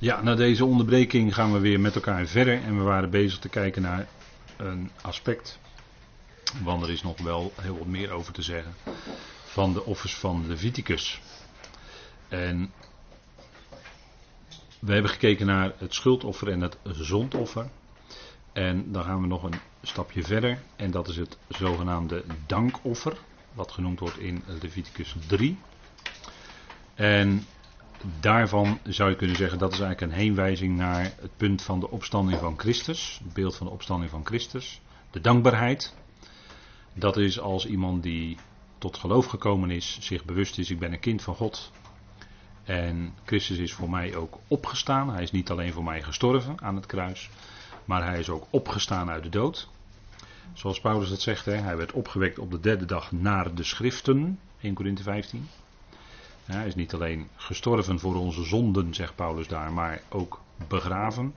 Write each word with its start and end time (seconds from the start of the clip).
Ja, 0.00 0.22
na 0.22 0.34
deze 0.34 0.64
onderbreking 0.64 1.34
gaan 1.34 1.52
we 1.52 1.58
weer 1.58 1.80
met 1.80 1.94
elkaar 1.94 2.26
verder 2.26 2.62
en 2.62 2.76
we 2.76 2.82
waren 2.82 3.10
bezig 3.10 3.38
te 3.38 3.48
kijken 3.48 3.82
naar 3.82 4.08
een 4.56 4.90
aspect, 5.00 5.58
want 6.62 6.82
er 6.82 6.90
is 6.90 7.02
nog 7.02 7.18
wel 7.20 7.52
heel 7.60 7.78
wat 7.78 7.86
meer 7.86 8.10
over 8.10 8.32
te 8.32 8.42
zeggen, 8.42 8.74
van 9.44 9.72
de 9.72 9.84
offers 9.84 10.14
van 10.14 10.46
Leviticus. 10.46 11.20
En 12.28 12.72
we 14.78 14.92
hebben 14.92 15.10
gekeken 15.10 15.46
naar 15.46 15.72
het 15.78 15.94
schuldoffer 15.94 16.48
en 16.48 16.60
het 16.60 16.76
zondoffer. 16.82 17.70
En 18.52 18.92
dan 18.92 19.04
gaan 19.04 19.20
we 19.20 19.26
nog 19.26 19.42
een 19.42 19.60
stapje 19.82 20.22
verder 20.22 20.62
en 20.76 20.90
dat 20.90 21.08
is 21.08 21.16
het 21.16 21.38
zogenaamde 21.48 22.24
dankoffer, 22.46 23.18
wat 23.52 23.72
genoemd 23.72 24.00
wordt 24.00 24.18
in 24.18 24.42
Leviticus 24.60 25.14
3. 25.26 25.58
En 26.94 27.46
daarvan 28.20 28.78
zou 28.82 29.10
je 29.10 29.16
kunnen 29.16 29.36
zeggen 29.36 29.58
dat 29.58 29.72
is 29.72 29.80
eigenlijk 29.80 30.12
een 30.12 30.18
heenwijzing 30.18 30.76
naar 30.76 31.02
het 31.02 31.36
punt 31.36 31.62
van 31.62 31.80
de 31.80 31.90
opstanding 31.90 32.38
van 32.38 32.58
Christus. 32.58 33.20
Het 33.24 33.32
beeld 33.32 33.56
van 33.56 33.66
de 33.66 33.72
opstanding 33.72 34.10
van 34.10 34.26
Christus. 34.26 34.80
De 35.10 35.20
dankbaarheid. 35.20 35.94
Dat 36.94 37.16
is 37.16 37.40
als 37.40 37.66
iemand 37.66 38.02
die 38.02 38.36
tot 38.78 38.96
geloof 38.96 39.26
gekomen 39.26 39.70
is, 39.70 39.98
zich 40.00 40.24
bewust 40.24 40.58
is, 40.58 40.70
ik 40.70 40.78
ben 40.78 40.92
een 40.92 41.00
kind 41.00 41.22
van 41.22 41.34
God. 41.34 41.72
En 42.64 43.14
Christus 43.24 43.58
is 43.58 43.72
voor 43.72 43.90
mij 43.90 44.16
ook 44.16 44.38
opgestaan. 44.48 45.10
Hij 45.10 45.22
is 45.22 45.30
niet 45.30 45.50
alleen 45.50 45.72
voor 45.72 45.84
mij 45.84 46.02
gestorven 46.02 46.62
aan 46.62 46.74
het 46.74 46.86
kruis, 46.86 47.30
maar 47.84 48.04
hij 48.04 48.18
is 48.18 48.28
ook 48.28 48.46
opgestaan 48.50 49.10
uit 49.10 49.22
de 49.22 49.28
dood. 49.28 49.68
Zoals 50.52 50.80
Paulus 50.80 51.08
dat 51.08 51.20
zegt, 51.20 51.44
hè, 51.44 51.54
hij 51.54 51.76
werd 51.76 51.92
opgewekt 51.92 52.38
op 52.38 52.50
de 52.50 52.60
derde 52.60 52.84
dag 52.84 53.12
naar 53.12 53.54
de 53.54 53.64
schriften, 53.64 54.38
1 54.60 54.74
Korinthe 54.74 55.02
15 55.02 55.48
hij 56.56 56.66
is 56.66 56.74
niet 56.74 56.94
alleen 56.94 57.28
gestorven 57.36 57.98
voor 57.98 58.14
onze 58.14 58.44
zonden, 58.44 58.94
zegt 58.94 59.14
Paulus 59.14 59.48
daar, 59.48 59.72
maar 59.72 60.02
ook 60.08 60.40
begraven. 60.68 61.34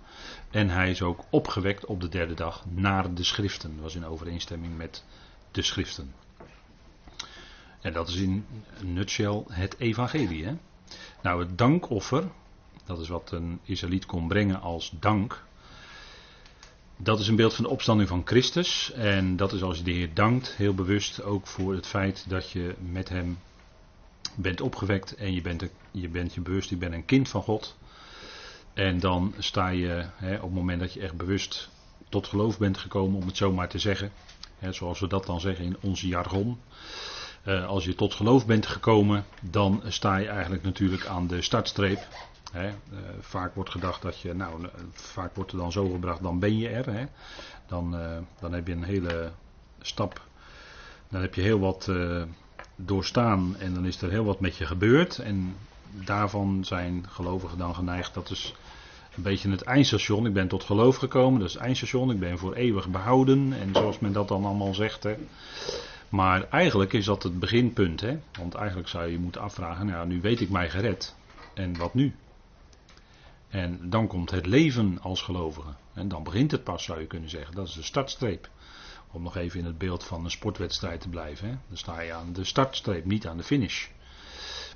En 0.49 0.69
hij 0.69 0.89
is 0.89 1.01
ook 1.01 1.23
opgewekt 1.29 1.85
op 1.85 2.01
de 2.01 2.09
derde 2.09 2.33
dag 2.33 2.65
naar 2.69 3.13
de 3.13 3.23
schriften. 3.23 3.73
Dat 3.73 3.83
was 3.83 3.95
in 3.95 4.05
overeenstemming 4.05 4.77
met 4.77 5.03
de 5.51 5.61
schriften. 5.61 6.13
En 7.81 7.93
dat 7.93 8.07
is 8.07 8.15
in 8.15 8.45
nutshell 8.83 9.43
het 9.47 9.75
evangelie. 9.79 10.45
Hè? 10.45 10.53
Nou, 11.21 11.39
het 11.39 11.57
dankoffer, 11.57 12.23
dat 12.85 12.99
is 12.99 13.07
wat 13.07 13.31
een 13.31 13.59
Israëliet 13.63 14.05
kon 14.05 14.27
brengen 14.27 14.61
als 14.61 14.93
dank. 14.99 15.43
Dat 16.97 17.19
is 17.19 17.27
een 17.27 17.35
beeld 17.35 17.53
van 17.53 17.63
de 17.63 17.69
opstanding 17.69 18.09
van 18.09 18.21
Christus. 18.25 18.91
En 18.91 19.35
dat 19.35 19.53
is 19.53 19.63
als 19.63 19.77
je 19.77 19.83
de 19.83 19.91
Heer 19.91 20.13
dankt, 20.13 20.55
heel 20.55 20.73
bewust 20.73 21.23
ook 21.23 21.47
voor 21.47 21.73
het 21.73 21.87
feit 21.87 22.25
dat 22.27 22.51
je 22.51 22.75
met 22.91 23.09
hem 23.09 23.37
bent 24.35 24.61
opgewekt 24.61 25.15
en 25.15 25.33
je 25.33 25.41
bent, 25.41 25.69
je 25.91 26.09
bent 26.09 26.33
je 26.33 26.41
bewust, 26.41 26.69
je 26.69 26.77
bent 26.77 26.93
een 26.93 27.05
kind 27.05 27.29
van 27.29 27.41
God. 27.41 27.77
En 28.73 28.99
dan 28.99 29.33
sta 29.37 29.67
je 29.69 30.05
hè, 30.15 30.35
op 30.35 30.41
het 30.41 30.53
moment 30.53 30.79
dat 30.79 30.93
je 30.93 31.01
echt 31.01 31.17
bewust 31.17 31.69
tot 32.09 32.27
geloof 32.27 32.57
bent 32.57 32.77
gekomen, 32.77 33.21
om 33.21 33.27
het 33.27 33.37
zo 33.37 33.51
maar 33.51 33.69
te 33.69 33.79
zeggen. 33.79 34.11
Hè, 34.57 34.73
zoals 34.73 34.99
we 34.99 35.07
dat 35.07 35.25
dan 35.25 35.39
zeggen 35.39 35.65
in 35.65 35.77
onze 35.81 36.07
jargon. 36.07 36.59
Uh, 37.45 37.67
als 37.67 37.85
je 37.85 37.95
tot 37.95 38.13
geloof 38.13 38.45
bent 38.45 38.65
gekomen, 38.65 39.25
dan 39.41 39.81
sta 39.87 40.17
je 40.17 40.27
eigenlijk 40.27 40.63
natuurlijk 40.63 41.05
aan 41.05 41.27
de 41.27 41.41
startstreep. 41.41 42.07
Uh, 42.55 42.63
vaak 43.19 43.55
wordt 43.55 43.69
gedacht 43.69 44.01
dat 44.01 44.19
je, 44.19 44.33
nou, 44.33 44.67
vaak 44.91 45.35
wordt 45.35 45.51
er 45.51 45.57
dan 45.57 45.71
zo 45.71 45.89
gebracht, 45.89 46.21
dan 46.21 46.39
ben 46.39 46.57
je 46.57 46.69
er. 46.69 46.93
Hè. 46.93 47.05
Dan, 47.67 47.95
dan 48.39 48.53
heb 48.53 48.67
je 48.67 48.73
een 48.73 48.83
hele 48.83 49.31
stap. 49.81 50.21
Dan 51.09 51.21
heb 51.21 51.35
je 51.35 51.41
heel 51.41 51.59
wat 51.59 51.91
doorstaan 52.85 53.55
en 53.59 53.73
dan 53.73 53.85
is 53.85 54.01
er 54.01 54.09
heel 54.09 54.23
wat 54.23 54.39
met 54.39 54.57
je 54.57 54.65
gebeurd. 54.65 55.19
En 55.19 55.55
daarvan 55.91 56.65
zijn 56.65 57.05
gelovigen 57.09 57.57
dan 57.57 57.75
geneigd, 57.75 58.13
dat 58.13 58.29
is 58.29 58.55
een 59.15 59.23
beetje 59.23 59.49
het 59.49 59.61
eindstation. 59.61 60.25
Ik 60.25 60.33
ben 60.33 60.47
tot 60.47 60.63
geloof 60.63 60.95
gekomen, 60.95 61.39
dat 61.39 61.47
is 61.47 61.53
het 61.53 61.63
eindstation. 61.63 62.11
Ik 62.11 62.19
ben 62.19 62.37
voor 62.37 62.53
eeuwig 62.53 62.89
behouden 62.89 63.53
en 63.53 63.69
zoals 63.73 63.99
men 63.99 64.13
dat 64.13 64.27
dan 64.27 64.45
allemaal 64.45 64.73
zegt. 64.73 65.03
Hè. 65.03 65.15
Maar 66.09 66.47
eigenlijk 66.49 66.93
is 66.93 67.05
dat 67.05 67.23
het 67.23 67.39
beginpunt. 67.39 68.01
Hè? 68.01 68.19
Want 68.39 68.53
eigenlijk 68.53 68.87
zou 68.87 69.07
je 69.07 69.19
moeten 69.19 69.41
afvragen, 69.41 69.85
nou 69.85 70.07
nu 70.07 70.21
weet 70.21 70.41
ik 70.41 70.49
mij 70.49 70.69
gered. 70.69 71.15
En 71.53 71.77
wat 71.77 71.93
nu? 71.93 72.15
En 73.49 73.79
dan 73.89 74.07
komt 74.07 74.31
het 74.31 74.45
leven 74.45 74.97
als 75.01 75.21
gelovige. 75.21 75.69
En 75.93 76.07
dan 76.07 76.23
begint 76.23 76.51
het 76.51 76.63
pas, 76.63 76.83
zou 76.83 76.99
je 76.99 77.05
kunnen 77.05 77.29
zeggen. 77.29 77.55
Dat 77.55 77.67
is 77.67 77.73
de 77.73 77.83
startstreep. 77.83 78.49
Om 79.11 79.23
nog 79.23 79.37
even 79.37 79.59
in 79.59 79.65
het 79.65 79.77
beeld 79.77 80.03
van 80.03 80.23
een 80.23 80.31
sportwedstrijd 80.31 81.01
te 81.01 81.09
blijven. 81.09 81.47
Hè. 81.47 81.55
Dan 81.67 81.77
sta 81.77 82.01
je 82.01 82.13
aan 82.13 82.33
de 82.33 82.43
startstreep, 82.43 83.05
niet 83.05 83.27
aan 83.27 83.37
de 83.37 83.43
finish. 83.43 83.87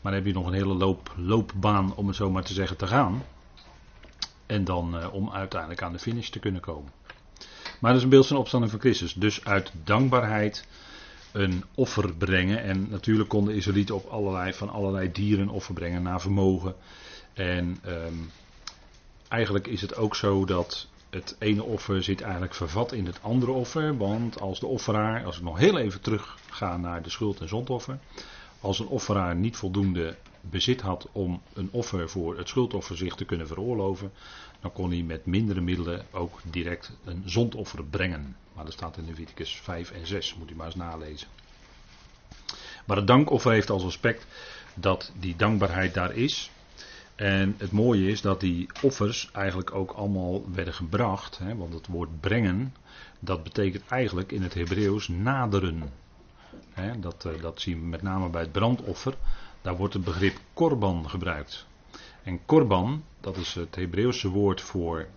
Maar 0.02 0.12
dan 0.12 0.24
heb 0.24 0.26
je 0.26 0.40
nog 0.40 0.48
een 0.48 0.54
hele 0.54 0.74
loop, 0.74 1.14
loopbaan, 1.18 1.96
om 1.96 2.08
het 2.08 2.16
zo 2.16 2.32
maar 2.32 2.44
te 2.44 2.54
zeggen, 2.54 2.78
te 2.78 2.88
gaan. 2.88 3.24
En 4.46 4.64
dan 4.64 4.98
uh, 4.98 5.14
om 5.14 5.32
uiteindelijk 5.32 5.82
aan 5.82 5.92
de 5.92 6.00
finish 6.00 6.30
te 6.30 6.40
kunnen 6.40 6.62
komen. 6.62 6.92
Maar 7.80 7.90
dat 7.92 7.98
is 8.00 8.04
een 8.04 8.10
beeld 8.10 8.28
van 8.28 8.36
de 8.36 8.42
opstanding 8.42 8.72
van 8.72 8.82
Christus. 8.82 9.14
Dus 9.14 9.46
uit 9.46 9.72
dankbaarheid 9.84 10.68
een 11.32 11.64
offer 11.76 12.16
brengen. 12.16 12.64
En 12.64 12.90
natuurlijk 12.90 13.30
konden 13.30 13.56
Israëlieten 13.56 13.96
op 13.96 14.06
allerlei, 14.06 14.54
van 14.54 14.70
allerlei 14.70 15.12
dieren 15.12 15.50
offer 15.50 15.74
brengen 15.74 16.04
naar 16.04 16.22
vermogen. 16.22 16.76
En 17.34 17.78
um, 17.88 18.32
eigenlijk 19.28 19.68
is 19.68 19.82
het 19.82 19.96
ook 19.96 20.16
zo 20.16 20.46
dat 20.46 20.88
het 21.16 21.36
ene 21.40 21.64
offer 21.64 22.04
zit 22.04 22.22
eigenlijk 22.22 22.54
vervat 22.54 22.92
in 22.92 23.06
het 23.06 23.22
andere 23.22 23.52
offer. 23.52 23.98
Want 23.98 24.40
als 24.40 24.60
de 24.60 24.66
offeraar, 24.66 25.26
als 25.26 25.38
ik 25.38 25.44
nog 25.44 25.58
heel 25.58 25.78
even 25.78 26.02
terug 26.02 26.38
ga 26.50 26.78
naar 26.78 27.04
de 27.04 27.10
schuld- 27.10 27.40
en 27.40 27.48
zondoffer. 27.48 28.00
Als 28.60 28.80
een 28.80 28.88
offeraar 28.88 29.36
niet 29.36 29.56
voldoende 29.58 30.16
bezit 30.42 30.82
had 30.82 31.08
om 31.12 31.42
een 31.54 31.70
offer 31.72 32.10
voor 32.10 32.38
het 32.38 32.48
schuldoffer 32.48 32.98
zich 32.98 33.16
te 33.16 33.26
kunnen 33.26 33.48
veroorloven. 33.48 34.12
Dan 34.60 34.72
kon 34.72 34.90
hij 34.92 35.02
met 35.02 35.26
mindere 35.26 35.62
middelen 35.62 36.06
ook 36.12 36.40
direct 36.44 36.92
een 37.06 37.24
zondoffer 37.26 37.84
brengen. 37.86 38.36
Maar 38.54 38.64
dat 38.66 38.74
staat 38.74 38.98
in 38.98 39.06
Leviticus 39.06 39.60
5 39.60 39.92
en 39.92 40.08
6, 40.08 40.36
moet 40.36 40.52
u 40.52 40.56
maar 40.56 40.66
eens 40.66 40.76
nalezen. 40.76 41.28
Maar 42.86 42.98
het 42.98 43.08
dankoffer 43.08 43.52
heeft 43.52 43.70
als 43.70 43.84
aspect 43.84 44.26
dat 44.74 45.12
die 45.20 45.36
dankbaarheid 45.36 45.94
daar 45.94 46.16
is. 46.16 46.52
En 47.16 47.56
het 47.58 47.72
mooie 47.72 48.10
is 48.10 48.22
dat 48.22 48.40
die 48.40 48.70
offers 48.82 49.30
eigenlijk 49.32 49.74
ook 49.74 49.92
allemaal 49.92 50.52
werden 50.52 50.74
gebracht. 50.74 51.38
Hè, 51.38 51.56
want 51.56 51.74
het 51.74 51.88
woord 51.88 52.20
brengen, 52.20 52.76
dat 53.20 53.44
betekent 53.44 53.84
eigenlijk 53.88 54.32
in 54.32 54.42
het 54.42 54.54
Hebreeuws 54.54 55.08
naderen. 55.08 55.84
Hè, 56.74 57.00
dat, 57.00 57.26
eh, 57.26 57.42
dat 57.42 57.62
zien 57.62 57.80
we 57.80 57.86
met 57.86 58.02
name 58.02 58.30
bij 58.30 58.42
het 58.42 58.52
brandoffer. 58.52 59.14
Daar 59.62 59.76
wordt 59.76 59.94
het 59.94 60.04
begrip 60.04 60.38
korban 60.54 61.10
gebruikt. 61.10 61.66
En 62.24 62.46
korban, 62.46 63.04
dat 63.22 63.38
is 63.38 63.54
het 63.54 63.76
Hebreeuwse 63.76 64.30
woord 64.30 64.62
voor 64.62 65.08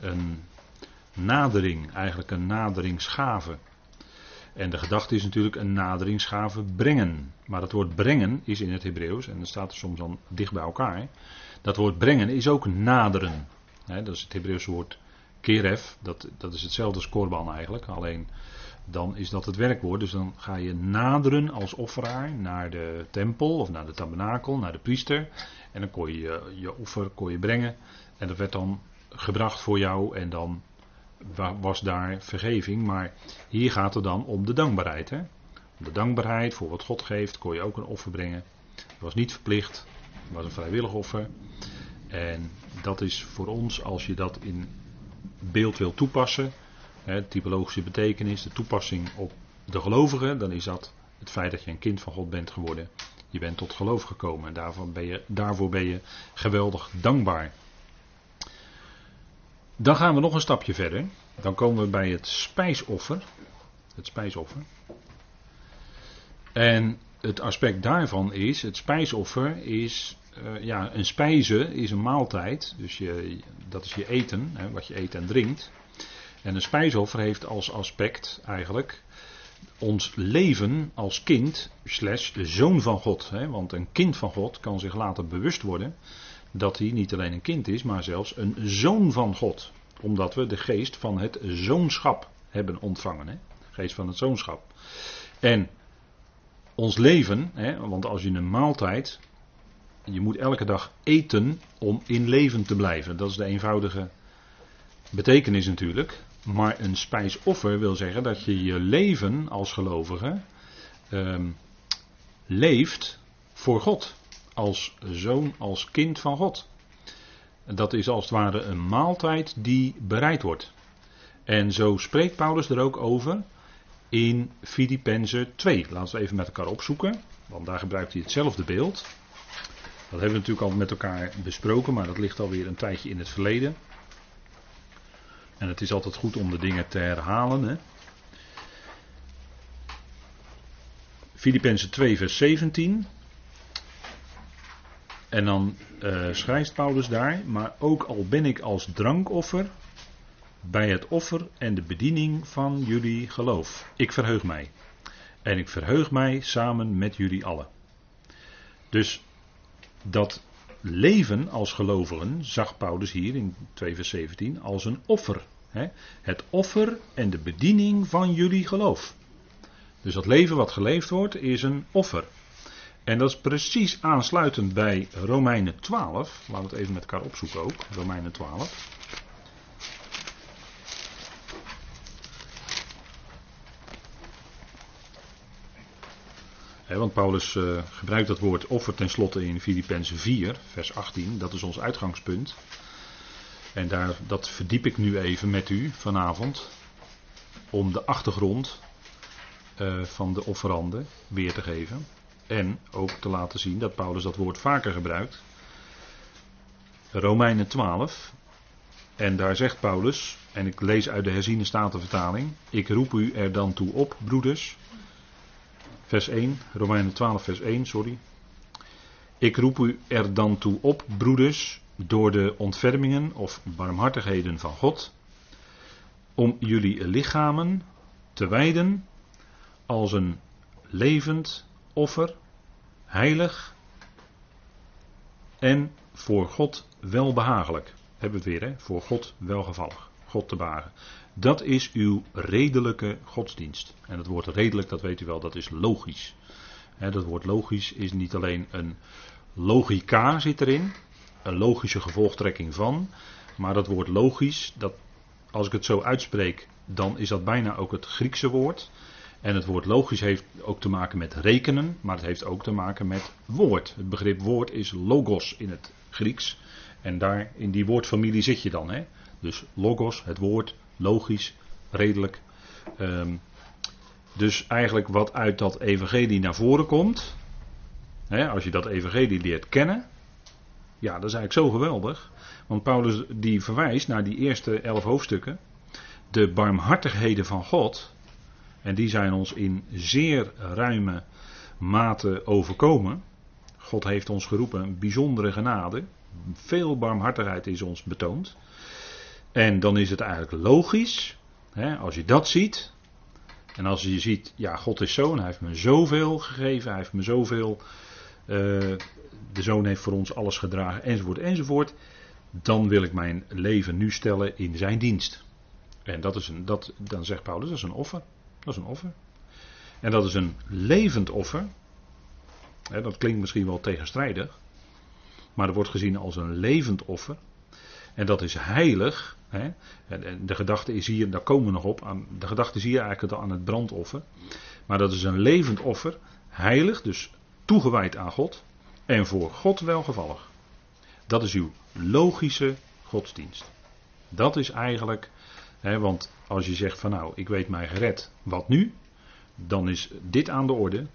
een 0.00 0.42
nadering, 1.12 1.92
eigenlijk 1.92 2.30
een 2.30 2.46
naderingsgave. 2.46 3.56
En 4.54 4.70
de 4.70 4.78
gedachte 4.78 5.14
is 5.14 5.22
natuurlijk 5.22 5.56
een 5.56 5.72
naderingsgave 5.72 6.62
brengen. 6.62 7.32
Maar 7.46 7.62
het 7.62 7.72
woord 7.72 7.94
brengen 7.94 8.40
is 8.44 8.60
in 8.60 8.72
het 8.72 8.82
Hebreeuws, 8.82 9.28
en 9.28 9.38
dat 9.38 9.48
staat 9.48 9.70
er 9.70 9.76
soms 9.76 9.98
dan 9.98 10.18
dicht 10.28 10.52
bij 10.52 10.62
elkaar. 10.62 11.08
Dat 11.60 11.76
woord 11.76 11.98
brengen 11.98 12.28
is 12.28 12.48
ook 12.48 12.66
naderen. 12.66 13.46
dat 13.86 14.08
is 14.08 14.22
het 14.22 14.32
Hebreeuwse 14.32 14.70
woord 14.70 14.98
keref. 15.40 15.96
Dat, 16.00 16.28
dat 16.38 16.54
is 16.54 16.62
hetzelfde 16.62 16.96
als 16.96 17.08
korban 17.08 17.52
eigenlijk. 17.52 17.86
Alleen 17.86 18.28
dan 18.84 19.16
is 19.16 19.30
dat 19.30 19.44
het 19.44 19.56
werkwoord. 19.56 20.00
Dus 20.00 20.10
dan 20.10 20.34
ga 20.36 20.56
je 20.56 20.74
naderen 20.74 21.50
als 21.50 21.74
offeraar 21.74 22.32
naar 22.32 22.70
de 22.70 23.04
tempel 23.10 23.58
of 23.58 23.70
naar 23.70 23.86
de 23.86 23.92
tabernakel, 23.92 24.58
naar 24.58 24.72
de 24.72 24.78
priester. 24.78 25.28
En 25.72 25.80
dan 25.80 25.90
kon 25.90 26.12
je 26.12 26.52
je 26.54 26.76
offer 26.76 27.08
kon 27.08 27.30
je 27.30 27.38
brengen. 27.38 27.76
En 28.18 28.28
dat 28.28 28.36
werd 28.36 28.52
dan 28.52 28.80
gebracht 29.08 29.60
voor 29.60 29.78
jou. 29.78 30.16
En 30.16 30.30
dan 30.30 30.62
was 31.60 31.80
daar 31.80 32.16
vergeving. 32.20 32.82
Maar 32.82 33.12
hier 33.48 33.72
gaat 33.72 33.94
het 33.94 34.04
dan 34.04 34.24
om 34.24 34.46
de 34.46 34.52
dankbaarheid. 34.52 35.10
Hè? 35.10 35.20
De 35.76 35.92
dankbaarheid 35.92 36.54
voor 36.54 36.68
wat 36.68 36.82
God 36.82 37.02
geeft, 37.02 37.38
kon 37.38 37.54
je 37.54 37.62
ook 37.62 37.76
een 37.76 37.84
offer 37.84 38.10
brengen. 38.10 38.44
Het 38.74 38.96
was 38.98 39.14
niet 39.14 39.32
verplicht, 39.32 39.86
het 40.12 40.32
was 40.32 40.44
een 40.44 40.50
vrijwillig 40.50 40.92
offer. 40.92 41.28
En 42.08 42.50
dat 42.82 43.00
is 43.00 43.22
voor 43.22 43.46
ons, 43.46 43.82
als 43.82 44.06
je 44.06 44.14
dat 44.14 44.38
in 44.40 44.68
beeld 45.38 45.78
wil 45.78 45.94
toepassen, 45.94 46.52
hè, 47.04 47.22
typologische 47.22 47.82
betekenis, 47.82 48.42
de 48.42 48.50
toepassing 48.50 49.08
op 49.16 49.32
de 49.64 49.80
gelovigen, 49.80 50.38
dan 50.38 50.52
is 50.52 50.64
dat 50.64 50.92
het 51.18 51.30
feit 51.30 51.50
dat 51.50 51.62
je 51.62 51.70
een 51.70 51.78
kind 51.78 52.00
van 52.00 52.12
God 52.12 52.30
bent 52.30 52.50
geworden. 52.50 52.88
Je 53.30 53.38
bent 53.38 53.56
tot 53.56 53.72
geloof 53.72 54.02
gekomen 54.02 54.48
en 54.48 54.54
daarvoor 54.54 54.88
ben 54.88 55.04
je, 55.04 55.22
daarvoor 55.26 55.68
ben 55.68 55.84
je 55.84 56.00
geweldig 56.34 56.90
dankbaar. 57.00 57.52
Dan 59.76 59.96
gaan 59.96 60.14
we 60.14 60.20
nog 60.20 60.34
een 60.34 60.40
stapje 60.40 60.74
verder. 60.74 61.04
Dan 61.40 61.54
komen 61.54 61.84
we 61.84 61.90
bij 61.90 62.10
het 62.10 62.26
spijsoffer. 62.26 63.22
Het 63.94 64.06
spijsoffer. 64.06 64.62
En 66.52 66.98
het 67.20 67.40
aspect 67.40 67.82
daarvan 67.82 68.32
is, 68.32 68.62
het 68.62 68.76
spijsoffer 68.76 69.56
is, 69.56 70.16
uh, 70.42 70.64
ja, 70.64 70.94
een 70.94 71.04
spijze 71.04 71.74
is 71.74 71.90
een 71.90 72.02
maaltijd. 72.02 72.74
Dus 72.78 72.98
je, 72.98 73.38
dat 73.68 73.84
is 73.84 73.94
je 73.94 74.08
eten, 74.08 74.50
hè, 74.54 74.70
wat 74.70 74.86
je 74.86 75.00
eet 75.00 75.14
en 75.14 75.26
drinkt. 75.26 75.70
En 76.42 76.54
een 76.54 76.62
spijsoffer 76.62 77.20
heeft 77.20 77.46
als 77.46 77.72
aspect 77.72 78.40
eigenlijk 78.46 79.02
ons 79.78 80.12
leven 80.14 80.90
als 80.94 81.22
kind, 81.22 81.70
slash 81.84 82.32
zoon 82.42 82.82
van 82.82 82.98
God. 82.98 83.30
Hè, 83.30 83.48
want 83.48 83.72
een 83.72 83.88
kind 83.92 84.16
van 84.16 84.30
God 84.30 84.60
kan 84.60 84.80
zich 84.80 84.94
later 84.94 85.26
bewust 85.26 85.62
worden 85.62 85.94
dat 86.56 86.78
hij 86.78 86.90
niet 86.90 87.12
alleen 87.12 87.32
een 87.32 87.40
kind 87.40 87.68
is, 87.68 87.82
maar 87.82 88.02
zelfs 88.02 88.36
een 88.36 88.54
zoon 88.62 89.12
van 89.12 89.34
God. 89.34 89.72
Omdat 90.00 90.34
we 90.34 90.46
de 90.46 90.56
geest 90.56 90.96
van 90.96 91.18
het 91.18 91.38
zoonschap 91.42 92.28
hebben 92.48 92.80
ontvangen. 92.80 93.28
Hè? 93.28 93.34
Geest 93.70 93.94
van 93.94 94.06
het 94.06 94.16
zoonschap. 94.16 94.62
En 95.40 95.68
ons 96.74 96.96
leven, 96.96 97.50
hè, 97.54 97.76
want 97.76 98.06
als 98.06 98.22
je 98.22 98.28
een 98.28 98.50
maaltijd, 98.50 99.20
je 100.04 100.20
moet 100.20 100.36
elke 100.36 100.64
dag 100.64 100.92
eten 101.02 101.60
om 101.78 102.02
in 102.06 102.28
leven 102.28 102.64
te 102.64 102.76
blijven. 102.76 103.16
Dat 103.16 103.30
is 103.30 103.36
de 103.36 103.44
eenvoudige 103.44 104.08
betekenis 105.10 105.66
natuurlijk. 105.66 106.22
Maar 106.44 106.80
een 106.80 106.96
spijsoffer 106.96 107.78
wil 107.78 107.96
zeggen 107.96 108.22
dat 108.22 108.44
je 108.44 108.64
je 108.64 108.78
leven 108.78 109.48
als 109.48 109.72
gelovige 109.72 110.40
ehm, 111.08 111.46
leeft 112.46 113.18
voor 113.52 113.80
God. 113.80 114.14
Als 114.54 114.94
zoon, 115.04 115.54
als 115.58 115.90
kind 115.90 116.20
van 116.20 116.36
God. 116.36 116.68
Dat 117.64 117.92
is 117.92 118.08
als 118.08 118.24
het 118.24 118.32
ware 118.32 118.62
een 118.62 118.86
maaltijd 118.86 119.54
die 119.56 119.94
bereid 119.98 120.42
wordt. 120.42 120.72
En 121.44 121.72
zo 121.72 121.96
spreekt 121.96 122.36
Paulus 122.36 122.70
er 122.70 122.78
ook 122.78 122.96
over 122.96 123.42
in 124.08 124.50
Filippenzen 124.62 125.52
2. 125.56 125.86
Laten 125.90 126.16
we 126.16 126.22
even 126.22 126.36
met 126.36 126.46
elkaar 126.46 126.66
opzoeken, 126.66 127.20
want 127.46 127.66
daar 127.66 127.78
gebruikt 127.78 128.12
hij 128.12 128.22
hetzelfde 128.22 128.62
beeld. 128.62 129.04
Dat 130.10 130.20
hebben 130.20 130.28
we 130.28 130.38
natuurlijk 130.38 130.66
al 130.66 130.70
met 130.70 130.90
elkaar 130.90 131.32
besproken, 131.42 131.94
maar 131.94 132.06
dat 132.06 132.18
ligt 132.18 132.40
alweer 132.40 132.66
een 132.66 132.74
tijdje 132.74 133.10
in 133.10 133.18
het 133.18 133.28
verleden. 133.28 133.76
En 135.58 135.68
het 135.68 135.80
is 135.80 135.92
altijd 135.92 136.14
goed 136.14 136.36
om 136.36 136.50
de 136.50 136.58
dingen 136.58 136.88
te 136.88 136.98
herhalen. 136.98 137.62
Hè. 137.62 137.76
Filippenzen 141.34 141.90
2, 141.90 142.16
vers 142.16 142.36
17. 142.36 143.06
En 145.34 145.44
dan 145.44 145.76
uh, 146.02 146.28
schrijft 146.32 146.74
Paulus 146.74 147.08
daar, 147.08 147.42
maar 147.46 147.74
ook 147.78 148.02
al 148.02 148.26
ben 148.28 148.46
ik 148.46 148.60
als 148.60 148.88
drankoffer 148.94 149.70
bij 150.60 150.90
het 150.90 151.08
offer 151.08 151.48
en 151.58 151.74
de 151.74 151.82
bediening 151.82 152.48
van 152.48 152.84
jullie 152.86 153.28
geloof. 153.28 153.92
Ik 153.96 154.12
verheug 154.12 154.42
mij. 154.42 154.70
En 155.42 155.58
ik 155.58 155.68
verheug 155.68 156.10
mij 156.10 156.40
samen 156.40 156.98
met 156.98 157.16
jullie 157.16 157.44
allen. 157.44 157.66
Dus 158.88 159.22
dat 160.02 160.42
leven 160.80 161.48
als 161.50 161.72
gelovigen 161.72 162.44
zag 162.44 162.76
Paulus 162.76 163.12
hier 163.12 163.34
in 163.34 163.54
2 163.72 163.94
vers 163.94 164.08
17 164.08 164.62
als 164.62 164.84
een 164.84 164.98
offer. 165.06 165.42
Hè? 165.68 165.88
Het 166.22 166.44
offer 166.50 166.98
en 167.14 167.30
de 167.30 167.38
bediening 167.38 168.08
van 168.08 168.32
jullie 168.32 168.66
geloof. 168.66 169.14
Dus 170.00 170.14
dat 170.14 170.26
leven 170.26 170.56
wat 170.56 170.70
geleefd 170.70 171.10
wordt 171.10 171.36
is 171.36 171.62
een 171.62 171.86
offer. 171.90 172.24
En 173.04 173.18
dat 173.18 173.28
is 173.28 173.36
precies 173.36 173.98
aansluitend 174.00 174.74
bij 174.74 175.08
Romeinen 175.12 175.80
12. 175.80 176.42
Laten 176.48 176.64
we 176.64 176.70
het 176.70 176.80
even 176.80 176.94
met 176.94 177.02
elkaar 177.02 177.26
opzoeken 177.26 177.60
ook. 177.60 177.74
Romeinen 177.90 178.32
12. 178.32 178.92
want 186.88 187.12
Paulus 187.12 187.54
uh, 187.54 187.82
gebruikt 187.90 188.28
dat 188.28 188.38
woord 188.38 188.66
offer 188.66 188.94
tenslotte 188.94 189.46
in 189.46 189.60
Filippenzen 189.60 190.18
4, 190.18 190.56
vers 190.72 190.94
18. 190.94 191.38
Dat 191.38 191.52
is 191.52 191.62
ons 191.62 191.80
uitgangspunt. 191.80 192.54
En 193.72 193.88
daar, 193.88 194.14
dat 194.26 194.48
verdiep 194.48 194.86
ik 194.86 194.96
nu 194.96 195.18
even 195.18 195.50
met 195.50 195.68
u 195.70 195.90
vanavond. 195.90 196.68
Om 197.70 197.92
de 197.92 198.04
achtergrond 198.04 198.80
uh, 199.80 200.04
van 200.04 200.34
de 200.34 200.44
offeranden 200.44 201.06
weer 201.28 201.52
te 201.52 201.62
geven. 201.62 202.06
En 202.46 202.78
ook 202.90 203.10
te 203.10 203.28
laten 203.28 203.58
zien 203.58 203.78
dat 203.78 203.94
Paulus 203.94 204.22
dat 204.22 204.36
woord 204.36 204.58
vaker 204.58 204.92
gebruikt. 204.92 205.42
Romeinen 207.10 207.66
12. 207.66 208.32
En 209.16 209.36
daar 209.36 209.56
zegt 209.56 209.80
Paulus, 209.80 210.36
en 210.52 210.66
ik 210.66 210.80
lees 210.80 211.08
uit 211.08 211.24
de 211.24 211.30
herziene 211.30 211.64
statenvertaling. 211.64 212.52
Ik 212.70 212.88
roep 212.88 213.12
u 213.12 213.32
er 213.32 213.52
dan 213.52 213.72
toe 213.72 213.92
op, 213.92 214.16
broeders 214.24 214.76
vers 216.06 216.28
1, 216.28 216.58
Romeinen 216.72 217.12
12, 217.12 217.42
vers 217.42 217.60
1, 217.60 217.86
sorry. 217.86 218.18
Ik 219.38 219.56
roep 219.56 219.78
u 219.78 219.98
er 220.06 220.34
dan 220.34 220.58
toe 220.58 220.78
op, 220.80 221.04
broeders, 221.18 221.80
door 221.96 222.30
de 222.30 222.54
ontfermingen 222.58 223.34
of 223.34 223.60
barmhartigheden 223.64 224.58
van 224.58 224.70
God, 224.70 225.12
om 226.34 226.56
jullie 226.58 227.08
lichamen 227.08 227.82
te 228.32 228.48
wijden 228.48 229.06
als 229.86 230.12
een 230.12 230.40
levend 230.82 231.64
offer, 231.94 232.34
heilig 233.04 233.74
en 235.58 235.92
voor 236.12 236.48
God 236.48 236.88
welbehagelijk. 237.00 237.94
Hebben 238.18 238.42
we 238.42 238.50
het 238.50 238.60
weer, 238.60 238.70
hè? 238.70 238.78
Voor 238.78 239.02
God 239.02 239.34
welgevallig. 239.38 240.10
God 240.26 240.48
te 240.48 240.56
bagen. 240.56 240.92
Dat 241.34 241.62
is 241.62 241.92
uw 241.92 242.22
redelijke 242.32 243.18
godsdienst. 243.24 243.94
En 244.06 244.18
het 244.18 244.26
woord 244.26 244.46
redelijk, 244.46 244.88
dat 244.88 245.00
weet 245.00 245.20
u 245.20 245.26
wel, 245.26 245.40
dat 245.40 245.54
is 245.54 245.70
logisch. 245.70 246.34
dat 246.98 247.24
woord 247.24 247.44
logisch 247.44 247.92
is 247.92 248.12
niet 248.12 248.34
alleen 248.34 248.66
een 248.70 248.96
logica 249.52 250.38
zit 250.38 250.60
erin, 250.60 250.92
een 251.42 251.56
logische 251.56 252.00
gevolgtrekking 252.00 252.74
van, 252.74 253.08
maar 253.56 253.74
dat 253.74 253.86
woord 253.86 254.08
logisch, 254.08 254.72
dat, 254.76 254.92
als 255.50 255.66
ik 255.66 255.72
het 255.72 255.84
zo 255.84 256.02
uitspreek, 256.02 256.68
dan 256.84 257.18
is 257.18 257.28
dat 257.28 257.44
bijna 257.44 257.76
ook 257.76 257.92
het 257.92 258.06
Griekse 258.06 258.48
woord. 258.48 258.90
En 259.44 259.54
het 259.54 259.64
woord 259.64 259.84
logisch 259.84 260.20
heeft 260.20 260.44
ook 260.60 260.80
te 260.80 260.88
maken 260.88 261.18
met 261.18 261.34
rekenen, 261.34 261.96
maar 262.00 262.16
het 262.16 262.24
heeft 262.24 262.44
ook 262.44 262.62
te 262.62 262.70
maken 262.70 263.06
met 263.06 263.32
woord. 263.44 263.94
Het 263.96 264.08
begrip 264.08 264.40
woord 264.40 264.70
is 264.70 264.92
logos 264.92 265.56
in 265.58 265.70
het 265.70 265.92
Grieks. 266.10 266.58
En 267.00 267.18
daar 267.18 267.50
in 267.56 267.70
die 267.70 267.86
woordfamilie 267.86 268.42
zit 268.42 268.62
je 268.62 268.70
dan. 268.70 268.90
Hè? 268.90 269.04
Dus 269.40 269.64
logos, 269.74 270.24
het 270.24 270.38
woord, 270.38 270.74
logisch, 270.96 271.54
redelijk. 271.90 272.40
Um, 273.00 273.40
dus 274.32 274.66
eigenlijk 274.66 275.08
wat 275.08 275.32
uit 275.32 275.58
dat 275.58 275.80
evangelie 275.80 276.40
naar 276.40 276.54
voren 276.54 276.86
komt, 276.86 277.36
hè, 278.28 278.48
als 278.48 278.64
je 278.64 278.70
dat 278.70 278.86
evangelie 278.86 279.40
leert 279.40 279.68
kennen, 279.68 280.06
ja, 280.98 281.14
dat 281.18 281.30
is 281.30 281.34
eigenlijk 281.34 281.52
zo 281.52 281.78
geweldig. 281.78 282.30
Want 282.66 282.82
Paulus 282.82 283.22
die 283.28 283.62
verwijst 283.62 284.08
naar 284.08 284.24
die 284.24 284.36
eerste 284.36 284.80
elf 284.80 285.02
hoofdstukken, 285.02 285.58
de 286.30 286.48
barmhartigheden 286.52 287.44
van 287.44 287.64
God, 287.64 288.13
en 288.84 288.94
die 288.94 289.08
zijn 289.08 289.32
ons 289.32 289.52
in 289.52 289.84
zeer 289.92 290.52
ruime 290.58 291.22
mate 291.78 292.46
overkomen. 292.46 293.22
God 293.76 294.04
heeft 294.04 294.30
ons 294.30 294.46
geroepen, 294.46 294.98
bijzondere 294.98 295.52
genade, 295.52 296.04
veel 296.52 296.98
barmhartigheid 296.98 297.66
is 297.66 297.82
ons 297.82 298.02
betoond. 298.02 298.56
En 299.52 299.80
dan 299.80 299.96
is 299.96 300.10
het 300.10 300.20
eigenlijk 300.20 300.52
logisch, 300.62 301.38
hè, 301.72 301.96
als 301.96 302.14
je 302.14 302.24
dat 302.24 302.48
ziet. 302.48 302.92
En 303.76 303.86
als 303.86 304.02
je 304.02 304.20
ziet, 304.20 304.52
ja, 304.56 304.76
God 304.76 305.00
is 305.00 305.14
zoon, 305.14 305.36
hij 305.36 305.46
heeft 305.46 305.60
me 305.60 305.74
zoveel 305.74 306.38
gegeven, 306.38 306.88
hij 306.88 306.98
heeft 306.98 307.12
me 307.12 307.22
zoveel. 307.22 307.80
Uh, 308.46 308.56
de 309.52 309.62
zoon 309.62 309.86
heeft 309.86 310.00
voor 310.00 310.12
ons 310.12 310.34
alles 310.34 310.58
gedragen, 310.58 311.02
enzovoort, 311.02 311.38
enzovoort. 311.38 311.94
Dan 312.50 312.88
wil 312.88 313.02
ik 313.02 313.12
mijn 313.12 313.44
leven 313.48 313.96
nu 313.96 314.10
stellen 314.10 314.58
in 314.58 314.76
zijn 314.76 314.98
dienst. 314.98 315.44
En 316.02 316.20
dat 316.20 316.36
is 316.36 316.48
een, 316.48 316.64
dat, 316.64 316.92
dan 316.96 317.24
zegt 317.24 317.42
Paulus, 317.42 317.68
dat 317.68 317.76
is 317.76 317.82
een 317.82 317.92
offer. 317.92 318.22
Dat 318.64 318.74
is 318.74 318.80
een 318.80 318.88
offer. 318.88 319.12
En 320.00 320.10
dat 320.10 320.24
is 320.24 320.34
een 320.34 320.56
levend 320.66 321.30
offer. 321.30 321.66
Dat 323.02 323.18
klinkt 323.18 323.40
misschien 323.40 323.66
wel 323.66 323.80
tegenstrijdig. 323.80 324.58
Maar 325.54 325.66
dat 325.66 325.74
wordt 325.74 325.90
gezien 325.90 326.16
als 326.16 326.36
een 326.36 326.56
levend 326.56 327.04
offer. 327.04 327.36
En 328.14 328.26
dat 328.26 328.42
is 328.42 328.54
heilig. 328.54 329.36
De 330.40 330.54
gedachte 330.54 330.94
is 330.94 331.06
hier, 331.06 331.30
daar 331.30 331.40
komen 331.40 331.66
we 331.66 331.72
nog 331.72 331.84
op. 331.84 332.16
De 332.38 332.46
gedachte 332.46 332.78
is 332.78 332.84
hier 332.84 333.00
eigenlijk 333.00 333.32
aan 333.32 333.50
het 333.50 333.64
brandoffer. 333.64 334.22
Maar 334.86 334.98
dat 334.98 335.12
is 335.12 335.22
een 335.22 335.38
levend 335.38 335.80
offer. 335.80 336.18
Heilig, 336.48 337.02
dus 337.02 337.30
toegewijd 337.64 338.16
aan 338.16 338.32
God. 338.32 338.64
En 339.06 339.26
voor 339.26 339.50
God 339.50 339.80
welgevallig. 339.80 340.48
Dat 341.26 341.42
is 341.42 341.52
uw 341.52 341.72
logische 341.92 342.74
godsdienst. 343.02 343.70
Dat 344.28 344.56
is 344.56 344.70
eigenlijk, 344.70 345.30
want 345.84 346.32
als 346.46 346.66
je 346.66 346.74
zegt 346.74 346.98
van 346.98 347.10
nou, 347.10 347.32
ik 347.34 347.48
weet 347.48 347.68
mij 347.68 347.88
gered, 347.88 348.30
wat 348.42 348.68
nu? 348.68 348.94
Dan 349.54 349.88
is 349.88 350.10
dit 350.22 350.50
aan 350.50 350.66
de 350.66 350.72
orde, 350.72 351.06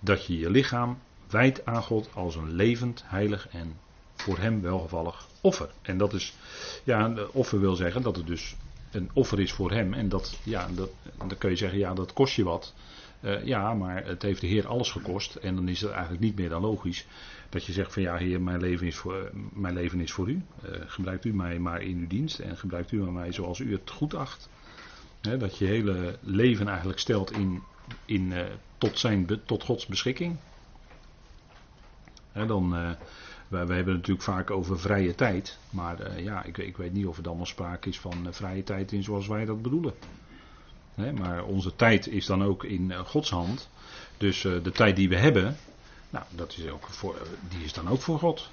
dat 0.00 0.26
je 0.26 0.38
je 0.38 0.50
lichaam 0.50 0.98
wijdt 1.30 1.64
aan 1.64 1.82
God 1.82 2.08
als 2.14 2.36
een 2.36 2.52
levend, 2.52 3.02
heilig 3.06 3.48
en 3.48 3.76
voor 4.14 4.38
hem 4.38 4.60
welgevallig 4.60 5.26
offer. 5.40 5.70
En 5.82 5.98
dat 5.98 6.12
is, 6.12 6.34
ja, 6.84 7.14
offer 7.32 7.60
wil 7.60 7.74
zeggen 7.74 8.02
dat 8.02 8.16
het 8.16 8.26
dus 8.26 8.56
een 8.90 9.10
offer 9.12 9.40
is 9.40 9.52
voor 9.52 9.70
hem. 9.70 9.94
En 9.94 10.08
dat, 10.08 10.38
ja, 10.42 10.68
dat, 10.74 10.90
dan 11.18 11.38
kun 11.38 11.50
je 11.50 11.56
zeggen, 11.56 11.78
ja, 11.78 11.94
dat 11.94 12.12
kost 12.12 12.34
je 12.34 12.44
wat. 12.44 12.74
Uh, 13.20 13.44
ja, 13.44 13.74
maar 13.74 14.06
het 14.06 14.22
heeft 14.22 14.40
de 14.40 14.46
Heer 14.46 14.66
alles 14.66 14.90
gekost. 14.90 15.34
En 15.34 15.54
dan 15.54 15.68
is 15.68 15.80
het 15.80 15.90
eigenlijk 15.90 16.20
niet 16.20 16.36
meer 16.36 16.48
dan 16.48 16.62
logisch 16.62 17.06
dat 17.48 17.64
je 17.64 17.72
zegt 17.72 17.92
van 17.92 18.02
ja, 18.02 18.16
Heer, 18.16 18.40
mijn 18.40 18.60
leven 18.60 18.86
is 18.86 18.96
voor, 18.96 19.30
mijn 19.52 19.74
leven 19.74 20.00
is 20.00 20.12
voor 20.12 20.28
u. 20.28 20.42
Uh, 20.64 20.70
gebruikt 20.86 21.24
u 21.24 21.34
mij 21.34 21.58
maar 21.58 21.82
in 21.82 21.98
uw 21.98 22.06
dienst 22.06 22.38
en 22.38 22.56
gebruikt 22.56 22.92
u 22.92 23.10
mij 23.10 23.32
zoals 23.32 23.58
u 23.58 23.72
het 23.72 23.90
goed 23.90 24.14
acht. 24.14 24.48
dat 25.20 25.58
je 25.58 25.64
hele 25.64 26.18
leven 26.20 26.68
eigenlijk 26.68 26.98
stelt 26.98 27.30
in, 27.30 27.62
in, 28.04 28.30
uh, 28.30 28.44
tot, 28.78 28.98
zijn, 28.98 29.40
tot 29.44 29.62
Gods 29.62 29.86
beschikking. 29.86 30.36
dan, 32.32 32.70
wij, 33.48 33.66
wij 33.66 33.76
hebben 33.76 33.94
het 33.94 34.06
natuurlijk 34.08 34.22
vaak 34.22 34.50
over 34.50 34.80
vrije 34.80 35.14
tijd. 35.14 35.58
Maar 35.70 36.00
eh, 36.00 36.24
ja, 36.24 36.44
ik, 36.44 36.58
ik, 36.58 36.76
weet 36.76 36.92
niet 36.92 37.06
of 37.06 37.16
er 37.16 37.22
dan 37.22 37.36
nog 37.36 37.46
sprake 37.46 37.88
is 37.88 38.00
van 38.00 38.26
vrije 38.30 38.62
tijd 38.62 38.92
in 38.92 39.02
zoals 39.02 39.26
wij 39.26 39.44
dat 39.44 39.62
bedoelen. 39.62 39.94
maar 40.94 41.44
onze 41.44 41.76
tijd 41.76 42.08
is 42.08 42.26
dan 42.26 42.44
ook 42.44 42.64
in 42.64 42.92
Gods 42.94 43.30
hand. 43.30 43.68
Dus 44.16 44.40
de 44.40 44.70
tijd 44.72 44.96
die 44.96 45.08
we 45.08 45.16
hebben, 45.16 45.56
nou, 46.10 46.24
dat 46.30 46.56
is 46.56 46.68
ook 46.68 46.88
die 47.48 47.64
is 47.64 47.72
dan 47.72 47.88
ook 47.88 48.00
voor 48.00 48.18
God. 48.18 48.50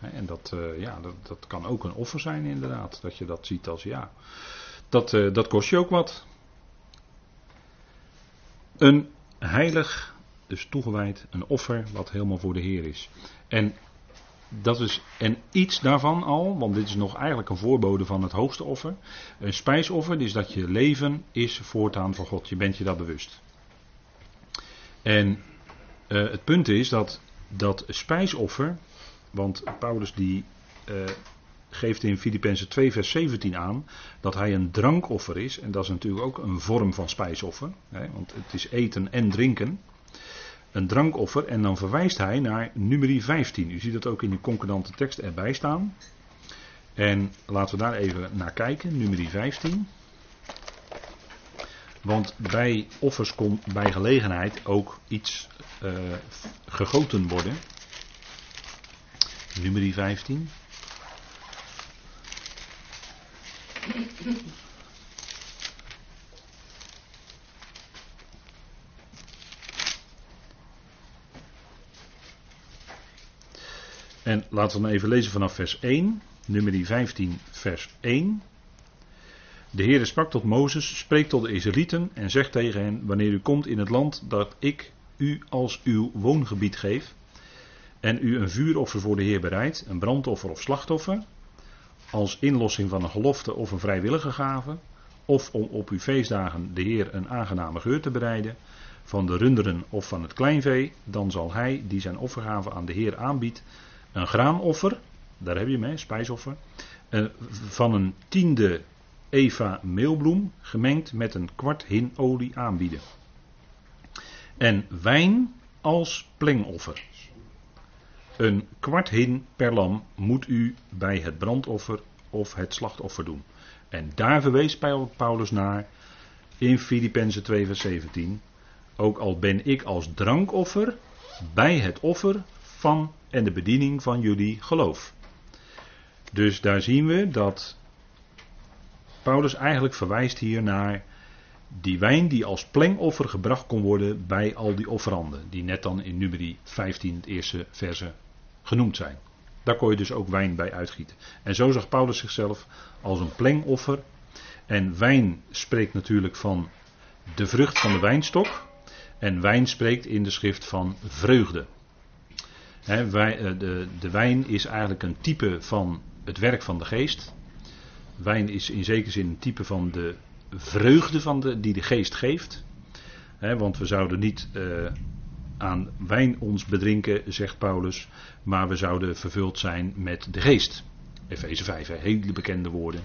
En 0.00 0.26
dat, 0.26 0.52
ja, 0.78 0.98
dat, 1.00 1.14
dat 1.22 1.46
kan 1.46 1.66
ook 1.66 1.84
een 1.84 1.92
offer 1.92 2.20
zijn 2.20 2.44
inderdaad. 2.44 2.98
Dat 3.02 3.16
je 3.16 3.24
dat 3.24 3.46
ziet 3.46 3.68
als 3.68 3.82
ja, 3.82 4.10
dat, 4.88 5.10
dat 5.10 5.46
kost 5.46 5.68
je 5.68 5.78
ook 5.78 5.90
wat. 5.90 6.24
Een 8.76 9.10
heilig, 9.38 10.14
dus 10.46 10.66
toegewijd, 10.70 11.26
een 11.30 11.44
offer 11.46 11.86
wat 11.92 12.10
helemaal 12.10 12.38
voor 12.38 12.54
de 12.54 12.60
Heer 12.60 12.84
is. 12.84 13.08
En 13.48 13.74
dat 14.48 14.80
is, 14.80 15.02
en 15.18 15.36
iets 15.50 15.80
daarvan 15.80 16.22
al, 16.22 16.58
want 16.58 16.74
dit 16.74 16.88
is 16.88 16.94
nog 16.94 17.16
eigenlijk 17.16 17.48
een 17.48 17.56
voorbode 17.56 18.04
van 18.04 18.22
het 18.22 18.32
hoogste 18.32 18.64
offer. 18.64 18.94
Een 19.40 19.52
spijsoffer, 19.52 20.18
dus 20.18 20.32
dat 20.32 20.52
je 20.52 20.68
leven 20.68 21.24
is 21.32 21.58
voortaan 21.58 22.14
voor 22.14 22.26
God. 22.26 22.48
Je 22.48 22.56
bent 22.56 22.76
je 22.76 22.84
dat 22.84 22.96
bewust. 22.96 23.40
En 25.02 25.42
uh, 26.08 26.30
het 26.30 26.44
punt 26.44 26.68
is 26.68 26.88
dat 26.88 27.20
dat 27.48 27.84
spijsoffer, 27.88 28.76
want 29.30 29.62
Paulus 29.78 30.14
die 30.14 30.44
uh, 30.90 31.04
geeft 31.70 32.02
in 32.02 32.18
Filippenzen 32.18 32.68
2 32.68 32.92
vers 32.92 33.10
17 33.10 33.56
aan 33.56 33.86
dat 34.20 34.34
hij 34.34 34.54
een 34.54 34.70
drankoffer 34.70 35.38
is. 35.38 35.60
En 35.60 35.70
dat 35.70 35.82
is 35.82 35.88
natuurlijk 35.88 36.24
ook 36.24 36.38
een 36.38 36.60
vorm 36.60 36.94
van 36.94 37.08
spijsoffer. 37.08 37.70
Hè, 37.88 38.10
want 38.12 38.32
het 38.34 38.54
is 38.54 38.68
eten 38.68 39.12
en 39.12 39.30
drinken. 39.30 39.80
Een 40.72 40.86
drankoffer. 40.86 41.46
En 41.46 41.62
dan 41.62 41.76
verwijst 41.76 42.18
hij 42.18 42.40
naar 42.40 42.70
nummer 42.74 43.22
15. 43.22 43.70
U 43.70 43.78
ziet 43.78 43.92
dat 43.92 44.06
ook 44.06 44.22
in 44.22 44.30
de 44.30 44.40
concordante 44.40 44.92
tekst 44.92 45.18
erbij 45.18 45.52
staan. 45.52 45.96
En 46.94 47.32
laten 47.46 47.78
we 47.78 47.84
daar 47.84 47.94
even 47.94 48.30
naar 48.32 48.52
kijken. 48.52 48.98
Nummer 48.98 49.28
15. 49.28 49.88
Want 52.06 52.34
bij 52.36 52.86
offers 52.98 53.34
komt 53.34 53.72
bij 53.72 53.92
gelegenheid 53.92 54.66
ook 54.66 54.98
iets 55.08 55.48
uh, 55.82 55.92
gegoten 56.66 57.28
worden. 57.28 57.56
Nummer 59.60 59.92
15. 59.92 60.50
En 74.22 74.44
laten 74.48 74.76
we 74.76 74.82
dan 74.82 74.94
even 74.94 75.08
lezen 75.08 75.32
vanaf 75.32 75.54
vers 75.54 75.78
1, 75.80 76.22
nummer 76.46 76.86
15, 76.86 77.38
vers 77.50 77.88
1. 78.00 78.42
De 79.76 79.84
Heere 79.84 80.04
sprak 80.04 80.30
tot 80.30 80.42
Mozes, 80.42 80.98
spreek 80.98 81.28
tot 81.28 81.42
de 81.42 81.52
Israëlieten 81.52 82.10
en 82.14 82.30
zegt 82.30 82.52
tegen 82.52 82.84
hen, 82.84 83.06
wanneer 83.06 83.32
u 83.32 83.38
komt 83.38 83.66
in 83.66 83.78
het 83.78 83.88
land 83.88 84.24
dat 84.28 84.56
ik 84.58 84.92
u 85.16 85.42
als 85.48 85.80
uw 85.84 86.10
woongebied 86.14 86.76
geef, 86.76 87.14
en 88.00 88.18
u 88.22 88.38
een 88.38 88.50
vuuroffer 88.50 89.00
voor 89.00 89.16
de 89.16 89.22
Heer 89.22 89.40
bereidt, 89.40 89.84
een 89.88 89.98
brandoffer 89.98 90.50
of 90.50 90.60
slachtoffer, 90.60 91.22
als 92.10 92.38
inlossing 92.40 92.90
van 92.90 93.02
een 93.02 93.10
gelofte 93.10 93.54
of 93.54 93.70
een 93.70 93.78
vrijwillige 93.78 94.30
gave, 94.30 94.76
of 95.24 95.50
om 95.52 95.62
op 95.62 95.90
uw 95.90 95.98
feestdagen 95.98 96.74
de 96.74 96.82
Heer 96.82 97.14
een 97.14 97.28
aangename 97.28 97.80
geur 97.80 98.00
te 98.00 98.10
bereiden, 98.10 98.56
van 99.04 99.26
de 99.26 99.36
runderen 99.36 99.84
of 99.88 100.08
van 100.08 100.22
het 100.22 100.32
kleinvee, 100.32 100.92
dan 101.04 101.30
zal 101.30 101.52
hij 101.52 101.82
die 101.86 102.00
zijn 102.00 102.18
offergave 102.18 102.72
aan 102.72 102.86
de 102.86 102.92
Heer 102.92 103.16
aanbiedt, 103.16 103.62
een 104.12 104.26
graanoffer, 104.26 104.98
daar 105.38 105.56
heb 105.58 105.68
je 105.68 105.78
hem, 105.78 105.98
spijsoffer, 105.98 106.56
eh, 107.08 107.24
van 107.68 107.94
een 107.94 108.14
tiende 108.28 108.80
eva 109.28 109.80
meelbloem 109.82 110.52
gemengd 110.60 111.12
met 111.12 111.34
een 111.34 111.48
kwart 111.54 111.84
hin 111.84 112.12
olie 112.16 112.58
aanbieden. 112.58 113.00
En 114.56 114.86
wijn 115.02 115.54
als 115.80 116.28
plengoffer. 116.36 117.02
Een 118.36 118.68
kwart 118.80 119.08
hin 119.08 119.46
per 119.56 119.74
lam 119.74 120.04
moet 120.14 120.48
u 120.48 120.74
bij 120.88 121.18
het 121.18 121.38
brandoffer 121.38 122.00
of 122.30 122.54
het 122.54 122.74
slachtoffer 122.74 123.24
doen. 123.24 123.42
En 123.88 124.12
daar 124.14 124.42
verwees 124.42 124.78
Paulus 125.16 125.50
naar 125.50 125.86
in 126.58 126.78
Filippenzen 126.78 127.42
2 127.42 127.66
vers 127.66 127.80
17. 127.80 128.40
Ook 128.96 129.18
al 129.18 129.38
ben 129.38 129.66
ik 129.66 129.82
als 129.82 130.08
drankoffer 130.14 130.96
bij 131.54 131.78
het 131.78 132.00
offer 132.00 132.42
van 132.60 133.12
en 133.30 133.44
de 133.44 133.50
bediening 133.50 134.02
van 134.02 134.20
jullie 134.20 134.62
geloof. 134.62 135.12
Dus 136.32 136.60
daar 136.60 136.82
zien 136.82 137.06
we 137.06 137.28
dat 137.28 137.76
Paulus 139.26 139.54
eigenlijk 139.54 139.94
verwijst 139.94 140.38
hier 140.38 140.62
naar 140.62 141.04
die 141.80 141.98
wijn 141.98 142.28
die 142.28 142.44
als 142.44 142.66
plengoffer 142.66 143.28
gebracht 143.28 143.66
kon 143.66 143.82
worden 143.82 144.26
bij 144.26 144.54
al 144.54 144.74
die 144.74 144.90
offeranden. 144.90 145.46
Die 145.50 145.62
net 145.62 145.82
dan 145.82 146.02
in 146.02 146.18
nummer 146.18 146.54
15, 146.62 147.14
het 147.14 147.26
eerste 147.26 147.66
verse 147.70 148.12
genoemd 148.62 148.96
zijn. 148.96 149.18
Daar 149.62 149.76
kon 149.76 149.90
je 149.90 149.96
dus 149.96 150.12
ook 150.12 150.28
wijn 150.28 150.54
bij 150.54 150.72
uitgieten. 150.72 151.16
En 151.42 151.54
zo 151.54 151.70
zag 151.70 151.88
Paulus 151.88 152.18
zichzelf 152.18 152.66
als 153.00 153.20
een 153.20 153.34
plengoffer. 153.36 153.98
En 154.66 154.98
wijn 154.98 155.42
spreekt 155.50 155.94
natuurlijk 155.94 156.36
van 156.36 156.68
de 157.34 157.46
vrucht 157.46 157.78
van 157.78 157.92
de 157.92 157.98
wijnstok. 158.00 158.66
En 159.18 159.40
wijn 159.40 159.66
spreekt 159.66 160.06
in 160.06 160.22
de 160.22 160.30
schrift 160.30 160.64
van 160.64 160.96
vreugde. 161.06 161.66
wij, 162.84 163.38
eh, 163.38 163.58
de, 163.58 163.86
de 163.98 164.10
wijn 164.10 164.48
is 164.48 164.64
eigenlijk 164.64 165.02
een 165.02 165.16
type 165.20 165.56
van 165.60 166.02
het 166.24 166.38
werk 166.38 166.62
van 166.62 166.78
de 166.78 166.84
geest. 166.84 167.34
Wijn 168.16 168.48
is 168.48 168.70
in 168.70 168.84
zekere 168.84 169.10
zin 169.10 169.26
een 169.26 169.38
type 169.38 169.64
van 169.64 169.90
de 169.90 170.14
vreugde 170.50 171.20
van 171.20 171.40
de, 171.40 171.60
die 171.60 171.72
de 171.72 171.82
geest 171.82 172.14
geeft. 172.14 172.64
want 173.40 173.78
we 173.78 173.86
zouden 173.86 174.18
niet 174.18 174.48
uh, 174.52 174.86
aan 175.56 175.90
wijn 176.06 176.40
ons 176.40 176.64
bedrinken, 176.64 177.22
zegt 177.32 177.58
Paulus, 177.58 178.08
maar 178.42 178.68
we 178.68 178.76
zouden 178.76 179.16
vervuld 179.16 179.58
zijn 179.58 179.92
met 179.96 180.28
de 180.30 180.40
geest. 180.40 180.84
Efeze 181.28 181.64
5, 181.64 181.88
hele 181.88 182.32
bekende 182.32 182.68
woorden. 182.68 183.00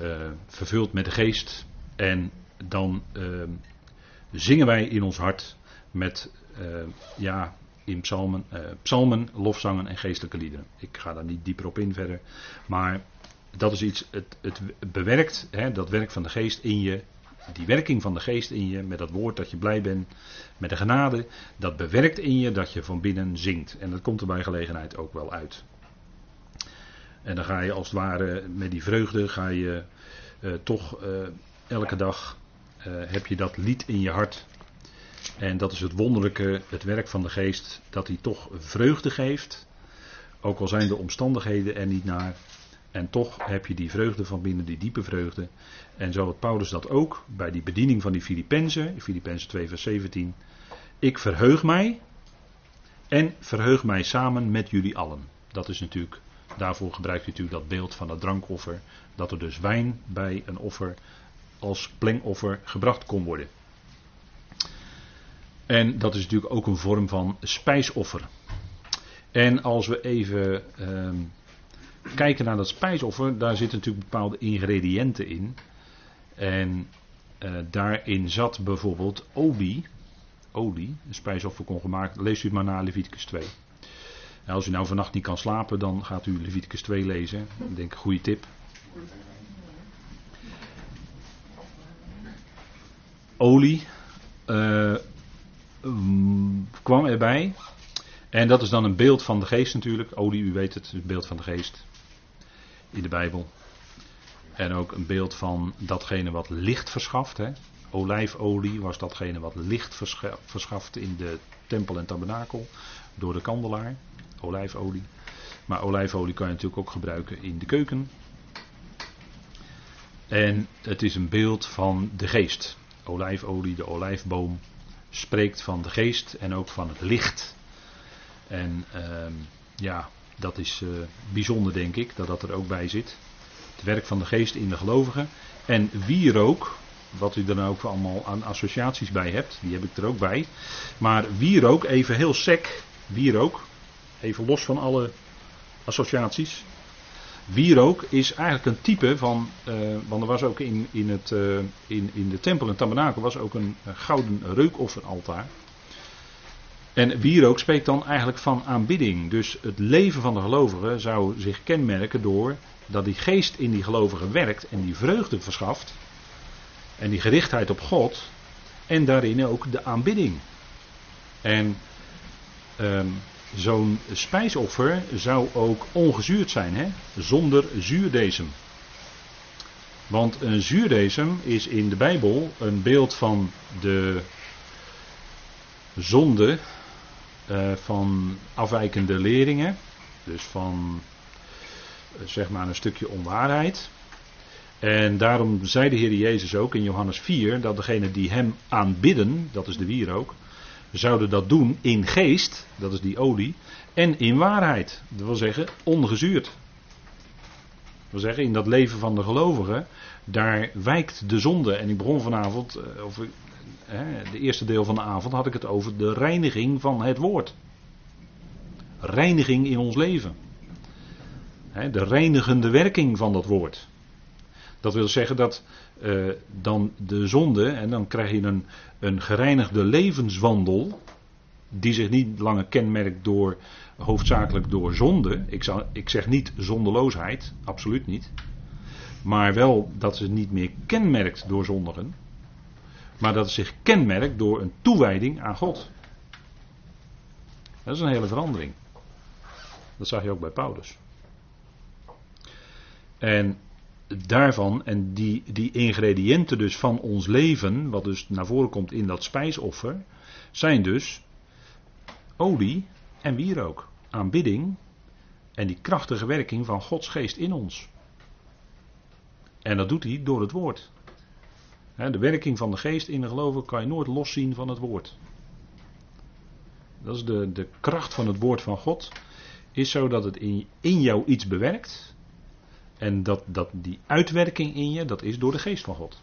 Uh, 0.00 0.30
vervuld 0.46 0.92
met 0.92 1.04
de 1.04 1.10
geest. 1.10 1.66
En 1.96 2.30
dan 2.64 3.02
uh, 3.12 3.42
zingen 4.32 4.66
wij 4.66 4.84
in 4.84 5.02
ons 5.02 5.16
hart 5.16 5.56
met, 5.90 6.32
ja, 7.16 7.54
in 7.84 8.00
psalmen, 8.00 8.44
psalmen, 8.82 9.28
lofzangen 9.34 9.86
en 9.86 9.96
geestelijke 9.96 10.36
liederen. 10.36 10.66
Ik 10.76 10.96
ga 10.96 11.12
daar 11.12 11.24
niet 11.24 11.44
dieper 11.44 11.66
op 11.66 11.78
in 11.78 11.92
verder. 11.94 12.20
Maar 12.66 13.00
dat 13.56 13.72
is 13.72 13.82
iets, 13.82 14.08
het, 14.10 14.36
het 14.40 14.60
bewerkt, 14.92 15.48
hè, 15.50 15.72
dat 15.72 15.90
werk 15.90 16.10
van 16.10 16.22
de 16.22 16.28
geest 16.28 16.58
in 16.62 16.80
je, 16.80 17.02
die 17.52 17.66
werking 17.66 18.02
van 18.02 18.14
de 18.14 18.20
geest 18.20 18.50
in 18.50 18.68
je, 18.68 18.82
met 18.82 18.98
dat 18.98 19.10
woord 19.10 19.36
dat 19.36 19.50
je 19.50 19.56
blij 19.56 19.80
bent, 19.80 20.08
met 20.58 20.70
de 20.70 20.76
genade, 20.76 21.26
dat 21.56 21.76
bewerkt 21.76 22.18
in 22.18 22.38
je 22.38 22.52
dat 22.52 22.72
je 22.72 22.82
van 22.82 23.00
binnen 23.00 23.38
zingt. 23.38 23.76
En 23.78 23.90
dat 23.90 24.02
komt 24.02 24.20
er 24.20 24.26
bij 24.26 24.42
gelegenheid 24.42 24.96
ook 24.96 25.12
wel 25.12 25.32
uit. 25.32 25.64
En 27.22 27.34
dan 27.34 27.44
ga 27.44 27.60
je 27.60 27.72
als 27.72 27.90
het 27.90 27.96
ware 27.96 28.48
met 28.48 28.70
die 28.70 28.82
vreugde, 28.82 29.28
ga 29.28 29.48
je 29.48 29.82
uh, 30.40 30.52
toch 30.62 31.02
uh, 31.02 31.08
elke 31.66 31.96
dag, 31.96 32.36
uh, 32.78 32.84
heb 33.06 33.26
je 33.26 33.36
dat 33.36 33.56
lied 33.56 33.84
in 33.86 34.00
je 34.00 34.10
hart. 34.10 34.46
En 35.38 35.56
dat 35.56 35.72
is 35.72 35.80
het 35.80 35.92
wonderlijke, 35.92 36.60
het 36.68 36.82
werk 36.82 37.08
van 37.08 37.22
de 37.22 37.28
geest, 37.28 37.80
dat 37.90 38.06
hij 38.06 38.18
toch 38.20 38.48
vreugde 38.52 39.10
geeft. 39.10 39.66
Ook 40.40 40.58
al 40.58 40.68
zijn 40.68 40.88
de 40.88 40.96
omstandigheden 40.96 41.76
er 41.76 41.86
niet 41.86 42.04
naar. 42.04 42.36
En 42.90 43.10
toch 43.10 43.46
heb 43.46 43.66
je 43.66 43.74
die 43.74 43.90
vreugde 43.90 44.24
van 44.24 44.42
binnen, 44.42 44.64
die 44.64 44.78
diepe 44.78 45.02
vreugde. 45.02 45.48
En 45.96 46.12
zo 46.12 46.24
had 46.24 46.38
Paulus 46.38 46.68
dat 46.68 46.88
ook 46.88 47.24
bij 47.26 47.50
die 47.50 47.62
bediening 47.62 48.02
van 48.02 48.12
die 48.12 48.22
Filippenzen, 48.22 49.00
Filippenzen 49.00 49.48
2 49.48 49.68
vers 49.68 49.82
17. 49.82 50.34
Ik 50.98 51.18
verheug 51.18 51.62
mij 51.62 52.00
en 53.08 53.34
verheug 53.40 53.84
mij 53.84 54.02
samen 54.02 54.50
met 54.50 54.70
jullie 54.70 54.96
allen. 54.96 55.20
Dat 55.52 55.68
is 55.68 55.80
natuurlijk, 55.80 56.20
daarvoor 56.56 56.94
gebruikt 56.94 57.26
u 57.26 57.28
natuurlijk 57.30 57.56
dat 57.56 57.68
beeld 57.68 57.94
van 57.94 58.10
het 58.10 58.20
drankoffer. 58.20 58.80
Dat 59.14 59.32
er 59.32 59.38
dus 59.38 59.60
wijn 59.60 60.00
bij 60.06 60.42
een 60.46 60.58
offer 60.58 60.94
als 61.58 61.92
plengoffer 61.98 62.60
gebracht 62.64 63.04
kon 63.04 63.24
worden. 63.24 63.48
En 65.66 65.98
dat 65.98 66.14
is 66.14 66.22
natuurlijk 66.22 66.52
ook 66.52 66.66
een 66.66 66.76
vorm 66.76 67.08
van 67.08 67.36
spijsoffer. 67.40 68.28
En 69.30 69.62
als 69.62 69.86
we 69.86 70.00
even 70.00 70.62
uh, 70.80 71.10
kijken 72.14 72.44
naar 72.44 72.56
dat 72.56 72.68
spijsoffer, 72.68 73.38
daar 73.38 73.56
zitten 73.56 73.78
natuurlijk 73.78 74.10
bepaalde 74.10 74.38
ingrediënten 74.38 75.26
in. 75.26 75.56
En 76.34 76.88
uh, 77.44 77.50
daarin 77.70 78.30
zat 78.30 78.60
bijvoorbeeld 78.64 79.26
olie. 79.32 79.86
Olie, 80.52 80.96
een 81.08 81.14
spijsoffer 81.14 81.64
kon 81.64 81.80
gemaakt. 81.80 82.20
Leest 82.20 82.42
u 82.42 82.44
het 82.44 82.54
maar 82.54 82.64
na 82.64 82.82
Leviticus 82.82 83.24
2. 83.24 83.42
En 84.44 84.54
als 84.54 84.66
u 84.66 84.70
nou 84.70 84.86
vannacht 84.86 85.14
niet 85.14 85.22
kan 85.22 85.38
slapen, 85.38 85.78
dan 85.78 86.04
gaat 86.04 86.26
u 86.26 86.42
Leviticus 86.42 86.82
2 86.82 87.06
lezen. 87.06 87.40
Ik 87.68 87.76
denk 87.76 87.92
een 87.92 87.98
goede 87.98 88.20
tip. 88.20 88.46
Olie 93.36 93.86
uh, 94.46 94.94
kwam 96.82 97.06
erbij. 97.06 97.54
En 98.30 98.48
dat 98.48 98.62
is 98.62 98.68
dan 98.68 98.84
een 98.84 98.96
beeld 98.96 99.22
van 99.22 99.40
de 99.40 99.46
geest 99.46 99.74
natuurlijk. 99.74 100.10
Olie, 100.14 100.42
u 100.42 100.52
weet 100.52 100.74
het, 100.74 100.90
een 100.94 101.02
beeld 101.06 101.26
van 101.26 101.36
de 101.36 101.42
geest 101.42 101.86
in 102.90 103.02
de 103.02 103.08
Bijbel. 103.08 103.50
En 104.52 104.72
ook 104.72 104.92
een 104.92 105.06
beeld 105.06 105.34
van 105.34 105.74
datgene 105.78 106.30
wat 106.30 106.48
licht 106.50 106.90
verschaft. 106.90 107.36
Hè. 107.36 107.52
Olijfolie 107.90 108.80
was 108.80 108.98
datgene 108.98 109.40
wat 109.40 109.54
licht 109.54 110.02
verschaft 110.44 110.96
in 110.96 111.16
de 111.16 111.38
tempel 111.66 111.98
en 111.98 112.06
tabernakel 112.06 112.66
door 113.14 113.32
de 113.32 113.40
kandelaar. 113.40 113.96
Olijfolie. 114.40 115.02
Maar 115.66 115.82
olijfolie 115.82 116.34
kan 116.34 116.46
je 116.46 116.52
natuurlijk 116.52 116.80
ook 116.80 116.90
gebruiken 116.90 117.42
in 117.42 117.58
de 117.58 117.66
keuken. 117.66 118.10
En 120.28 120.66
het 120.82 121.02
is 121.02 121.14
een 121.14 121.28
beeld 121.28 121.66
van 121.66 122.10
de 122.16 122.28
geest. 122.28 122.76
Olijfolie, 123.04 123.74
de 123.74 123.86
olijfboom, 123.86 124.60
spreekt 125.10 125.62
van 125.62 125.82
de 125.82 125.90
geest 125.90 126.32
en 126.32 126.54
ook 126.54 126.68
van 126.68 126.88
het 126.88 127.00
licht. 127.00 127.56
En 128.46 128.84
ehm, 128.92 129.32
ja, 129.76 130.08
dat 130.38 130.58
is 130.58 130.80
uh, 130.84 130.88
bijzonder 131.32 131.72
denk 131.72 131.96
ik, 131.96 132.12
dat 132.16 132.26
dat 132.26 132.42
er 132.42 132.52
ook 132.52 132.66
bij 132.66 132.88
zit. 132.88 133.16
Het 133.74 133.84
werk 133.84 134.06
van 134.06 134.18
de 134.18 134.24
geest 134.24 134.54
in 134.54 134.68
de 134.68 134.76
gelovigen. 134.76 135.28
En 135.64 135.90
wierook, 136.06 136.76
wat 137.18 137.36
u 137.36 137.40
er 137.40 137.56
dan 137.56 137.66
ook 137.66 137.82
allemaal 137.82 138.26
aan 138.26 138.42
associaties 138.42 139.10
bij 139.10 139.30
hebt, 139.30 139.58
die 139.60 139.72
heb 139.72 139.84
ik 139.84 139.96
er 139.96 140.06
ook 140.06 140.18
bij. 140.18 140.46
Maar 140.98 141.24
wierook, 141.38 141.84
even 141.84 142.16
heel 142.16 142.34
sec, 142.34 142.82
wierook, 143.06 143.60
even 144.20 144.46
los 144.46 144.64
van 144.64 144.78
alle 144.78 145.10
associaties. 145.84 146.64
Wierook 147.44 148.04
is 148.08 148.34
eigenlijk 148.34 148.66
een 148.66 148.82
type 148.82 149.16
van, 149.16 149.48
uh, 149.68 149.74
want 150.08 150.22
er 150.22 150.28
was 150.28 150.42
ook 150.42 150.60
in, 150.60 150.86
in, 150.90 151.10
het, 151.10 151.30
uh, 151.30 151.58
in, 151.86 152.10
in 152.12 152.28
de 152.28 152.40
tempel 152.40 152.68
en 152.68 152.76
tabernakel 152.76 153.22
was 153.22 153.36
ook 153.36 153.54
een 153.54 153.76
gouden 153.94 154.42
reukofferaltaar. 154.54 155.46
En 156.98 157.20
wierook 157.20 157.58
spreekt 157.58 157.86
dan 157.86 158.06
eigenlijk 158.06 158.38
van 158.38 158.62
aanbidding. 158.66 159.30
Dus 159.30 159.56
het 159.62 159.78
leven 159.78 160.22
van 160.22 160.34
de 160.34 160.40
gelovigen 160.40 161.00
zou 161.00 161.40
zich 161.40 161.62
kenmerken 161.62 162.22
door 162.22 162.56
dat 162.86 163.04
die 163.04 163.14
geest 163.14 163.54
in 163.58 163.70
die 163.70 163.82
gelovigen 163.82 164.32
werkt 164.32 164.68
en 164.68 164.80
die 164.84 164.96
vreugde 164.96 165.40
verschaft. 165.40 165.94
En 166.98 167.10
die 167.10 167.20
gerichtheid 167.20 167.70
op 167.70 167.80
God. 167.80 168.30
En 168.86 169.04
daarin 169.04 169.46
ook 169.46 169.72
de 169.72 169.84
aanbidding. 169.84 170.38
En 171.40 171.76
um, 172.80 173.14
zo'n 173.54 173.98
spijsoffer 174.12 175.02
zou 175.14 175.48
ook 175.52 175.86
ongezuurd 175.92 176.50
zijn, 176.50 176.74
hè? 176.74 176.86
zonder 177.18 177.64
zuurdesem. 177.78 178.50
Want 180.06 180.40
een 180.40 180.62
zuurdesem 180.62 181.40
is 181.42 181.66
in 181.66 181.88
de 181.88 181.96
Bijbel 181.96 182.52
een 182.58 182.82
beeld 182.82 183.14
van 183.14 183.50
de 183.80 184.20
zonde 185.96 186.58
uh, 187.50 187.72
van 187.72 188.36
afwijkende 188.54 189.18
leringen. 189.18 189.76
Dus 190.24 190.42
van 190.42 191.00
uh, 192.16 192.26
zeg 192.26 192.50
maar 192.50 192.68
een 192.68 192.74
stukje 192.74 193.08
onwaarheid. 193.08 193.90
En 194.78 195.18
daarom 195.18 195.64
zei 195.64 195.88
de 195.88 195.96
Heer 195.96 196.12
Jezus 196.12 196.54
ook 196.54 196.74
in 196.74 196.82
Johannes 196.82 197.20
4 197.20 197.60
dat 197.60 197.76
degene 197.76 198.10
die 198.10 198.30
hem 198.30 198.54
aanbidden, 198.68 199.48
dat 199.52 199.68
is 199.68 199.76
de 199.76 199.84
wierook, 199.84 200.34
zouden 200.90 201.30
dat 201.30 201.48
doen 201.48 201.78
in 201.80 202.06
geest, 202.06 202.66
dat 202.76 202.92
is 202.92 203.00
die 203.00 203.18
olie, 203.18 203.54
en 203.94 204.18
in 204.18 204.36
waarheid. 204.36 205.02
Dat 205.08 205.26
wil 205.26 205.36
zeggen 205.36 205.66
ongezuurd. 205.82 206.44
Dat 206.44 208.10
wil 208.10 208.20
zeggen, 208.20 208.42
in 208.42 208.52
dat 208.52 208.66
leven 208.66 208.98
van 208.98 209.14
de 209.14 209.22
gelovigen, 209.22 209.86
daar 210.24 210.70
wijkt 210.74 211.28
de 211.28 211.38
zonde. 211.38 211.74
En 211.74 211.88
ik 211.88 211.96
begon 211.96 212.20
vanavond, 212.20 212.74
eh, 212.74 213.02
de 214.32 214.38
eerste 214.38 214.64
deel 214.64 214.84
van 214.84 214.94
de 214.94 215.00
avond, 215.00 215.34
had 215.34 215.46
ik 215.46 215.52
het 215.52 215.66
over 215.66 215.96
de 215.96 216.12
reiniging 216.12 216.80
van 216.80 217.02
het 217.02 217.18
woord. 217.18 217.54
Reiniging 219.00 219.66
in 219.66 219.78
ons 219.78 219.96
leven. 219.96 220.34
De 221.72 222.04
reinigende 222.04 222.70
werking 222.70 223.18
van 223.18 223.32
dat 223.32 223.44
woord. 223.44 223.88
Dat 224.80 224.94
wil 224.94 225.08
zeggen 225.08 225.36
dat 225.36 225.64
uh, 226.02 226.28
dan 226.60 226.92
de 226.96 227.26
zonde, 227.26 227.68
en 227.68 227.90
dan 227.90 228.06
krijg 228.06 228.30
je 228.30 228.42
een, 228.42 228.64
een 228.98 229.20
gereinigde 229.20 229.84
levenswandel, 229.84 231.00
die 231.68 231.92
zich 231.92 232.10
niet 232.10 232.38
langer 232.38 232.64
kenmerkt 232.64 233.24
door, 233.24 233.56
hoofdzakelijk 233.96 234.70
door 234.70 234.94
zonde. 234.94 235.44
Ik, 235.46 235.64
zou, 235.64 235.82
ik 235.92 236.08
zeg 236.08 236.26
niet 236.26 236.52
zondeloosheid, 236.56 237.52
absoluut 237.64 238.06
niet. 238.06 238.30
Maar 239.22 239.54
wel 239.54 239.90
dat 239.98 240.16
ze 240.16 240.28
niet 240.28 240.52
meer 240.52 240.70
kenmerkt 240.86 241.48
door 241.48 241.64
zondigen. 241.64 242.14
Maar 243.18 243.32
dat 243.32 243.44
het 243.44 243.54
zich 243.54 243.74
kenmerkt 243.82 244.38
door 244.38 244.60
een 244.60 244.72
toewijding 244.82 245.40
aan 245.40 245.56
God. 245.56 245.90
Dat 247.82 247.94
is 247.94 248.00
een 248.00 248.08
hele 248.08 248.26
verandering. 248.26 248.72
Dat 249.96 250.08
zag 250.08 250.22
je 250.22 250.30
ook 250.30 250.40
bij 250.40 250.50
Paulus. 250.50 250.96
En 253.18 253.58
daarvan 254.26 254.86
en 254.86 255.14
die, 255.14 255.42
die 255.52 255.70
ingrediënten 255.70 256.58
dus 256.58 256.76
van 256.76 257.00
ons 257.00 257.26
leven, 257.26 257.90
wat 257.90 258.04
dus 258.04 258.28
naar 258.28 258.46
voren 258.46 258.70
komt 258.70 258.92
in 258.92 259.06
dat 259.06 259.22
spijsoffer, 259.22 260.04
zijn 260.50 260.82
dus 260.82 261.22
olie 262.36 262.86
en 263.20 263.34
wierook. 263.34 263.88
Aanbidding 264.10 264.74
en 265.54 265.66
die 265.66 265.78
krachtige 265.80 266.26
werking 266.26 266.66
van 266.66 266.82
Gods 266.82 267.08
geest 267.08 267.36
in 267.36 267.52
ons. 267.52 267.88
En 269.62 269.76
dat 269.76 269.88
doet 269.88 270.04
hij 270.04 270.20
door 270.22 270.40
het 270.40 270.52
woord. 270.52 270.90
De 271.98 272.18
werking 272.18 272.58
van 272.58 272.70
de 272.70 272.76
geest 272.76 273.08
in 273.08 273.20
de 273.20 273.28
geloven 273.28 273.64
kan 273.64 273.80
je 273.80 273.86
nooit 273.86 274.06
loszien 274.06 274.54
van 274.54 274.68
het 274.68 274.78
woord. 274.78 275.16
Dat 277.02 277.16
is 277.16 277.24
de, 277.24 277.52
de 277.52 277.68
kracht 277.80 278.14
van 278.14 278.26
het 278.26 278.38
woord 278.38 278.62
van 278.62 278.76
God. 278.76 279.12
Is 279.72 279.90
zo 279.90 280.08
dat 280.08 280.24
het 280.24 280.36
in, 280.36 280.66
in 280.80 281.00
jou 281.00 281.24
iets 281.24 281.46
bewerkt. 281.46 282.14
En 282.98 283.22
dat, 283.22 283.42
dat 283.46 283.68
die 283.72 283.98
uitwerking 284.06 284.74
in 284.74 284.92
je, 284.92 285.04
dat 285.04 285.22
is 285.22 285.38
door 285.38 285.52
de 285.52 285.58
geest 285.58 285.84
van 285.84 285.94
God. 285.94 286.22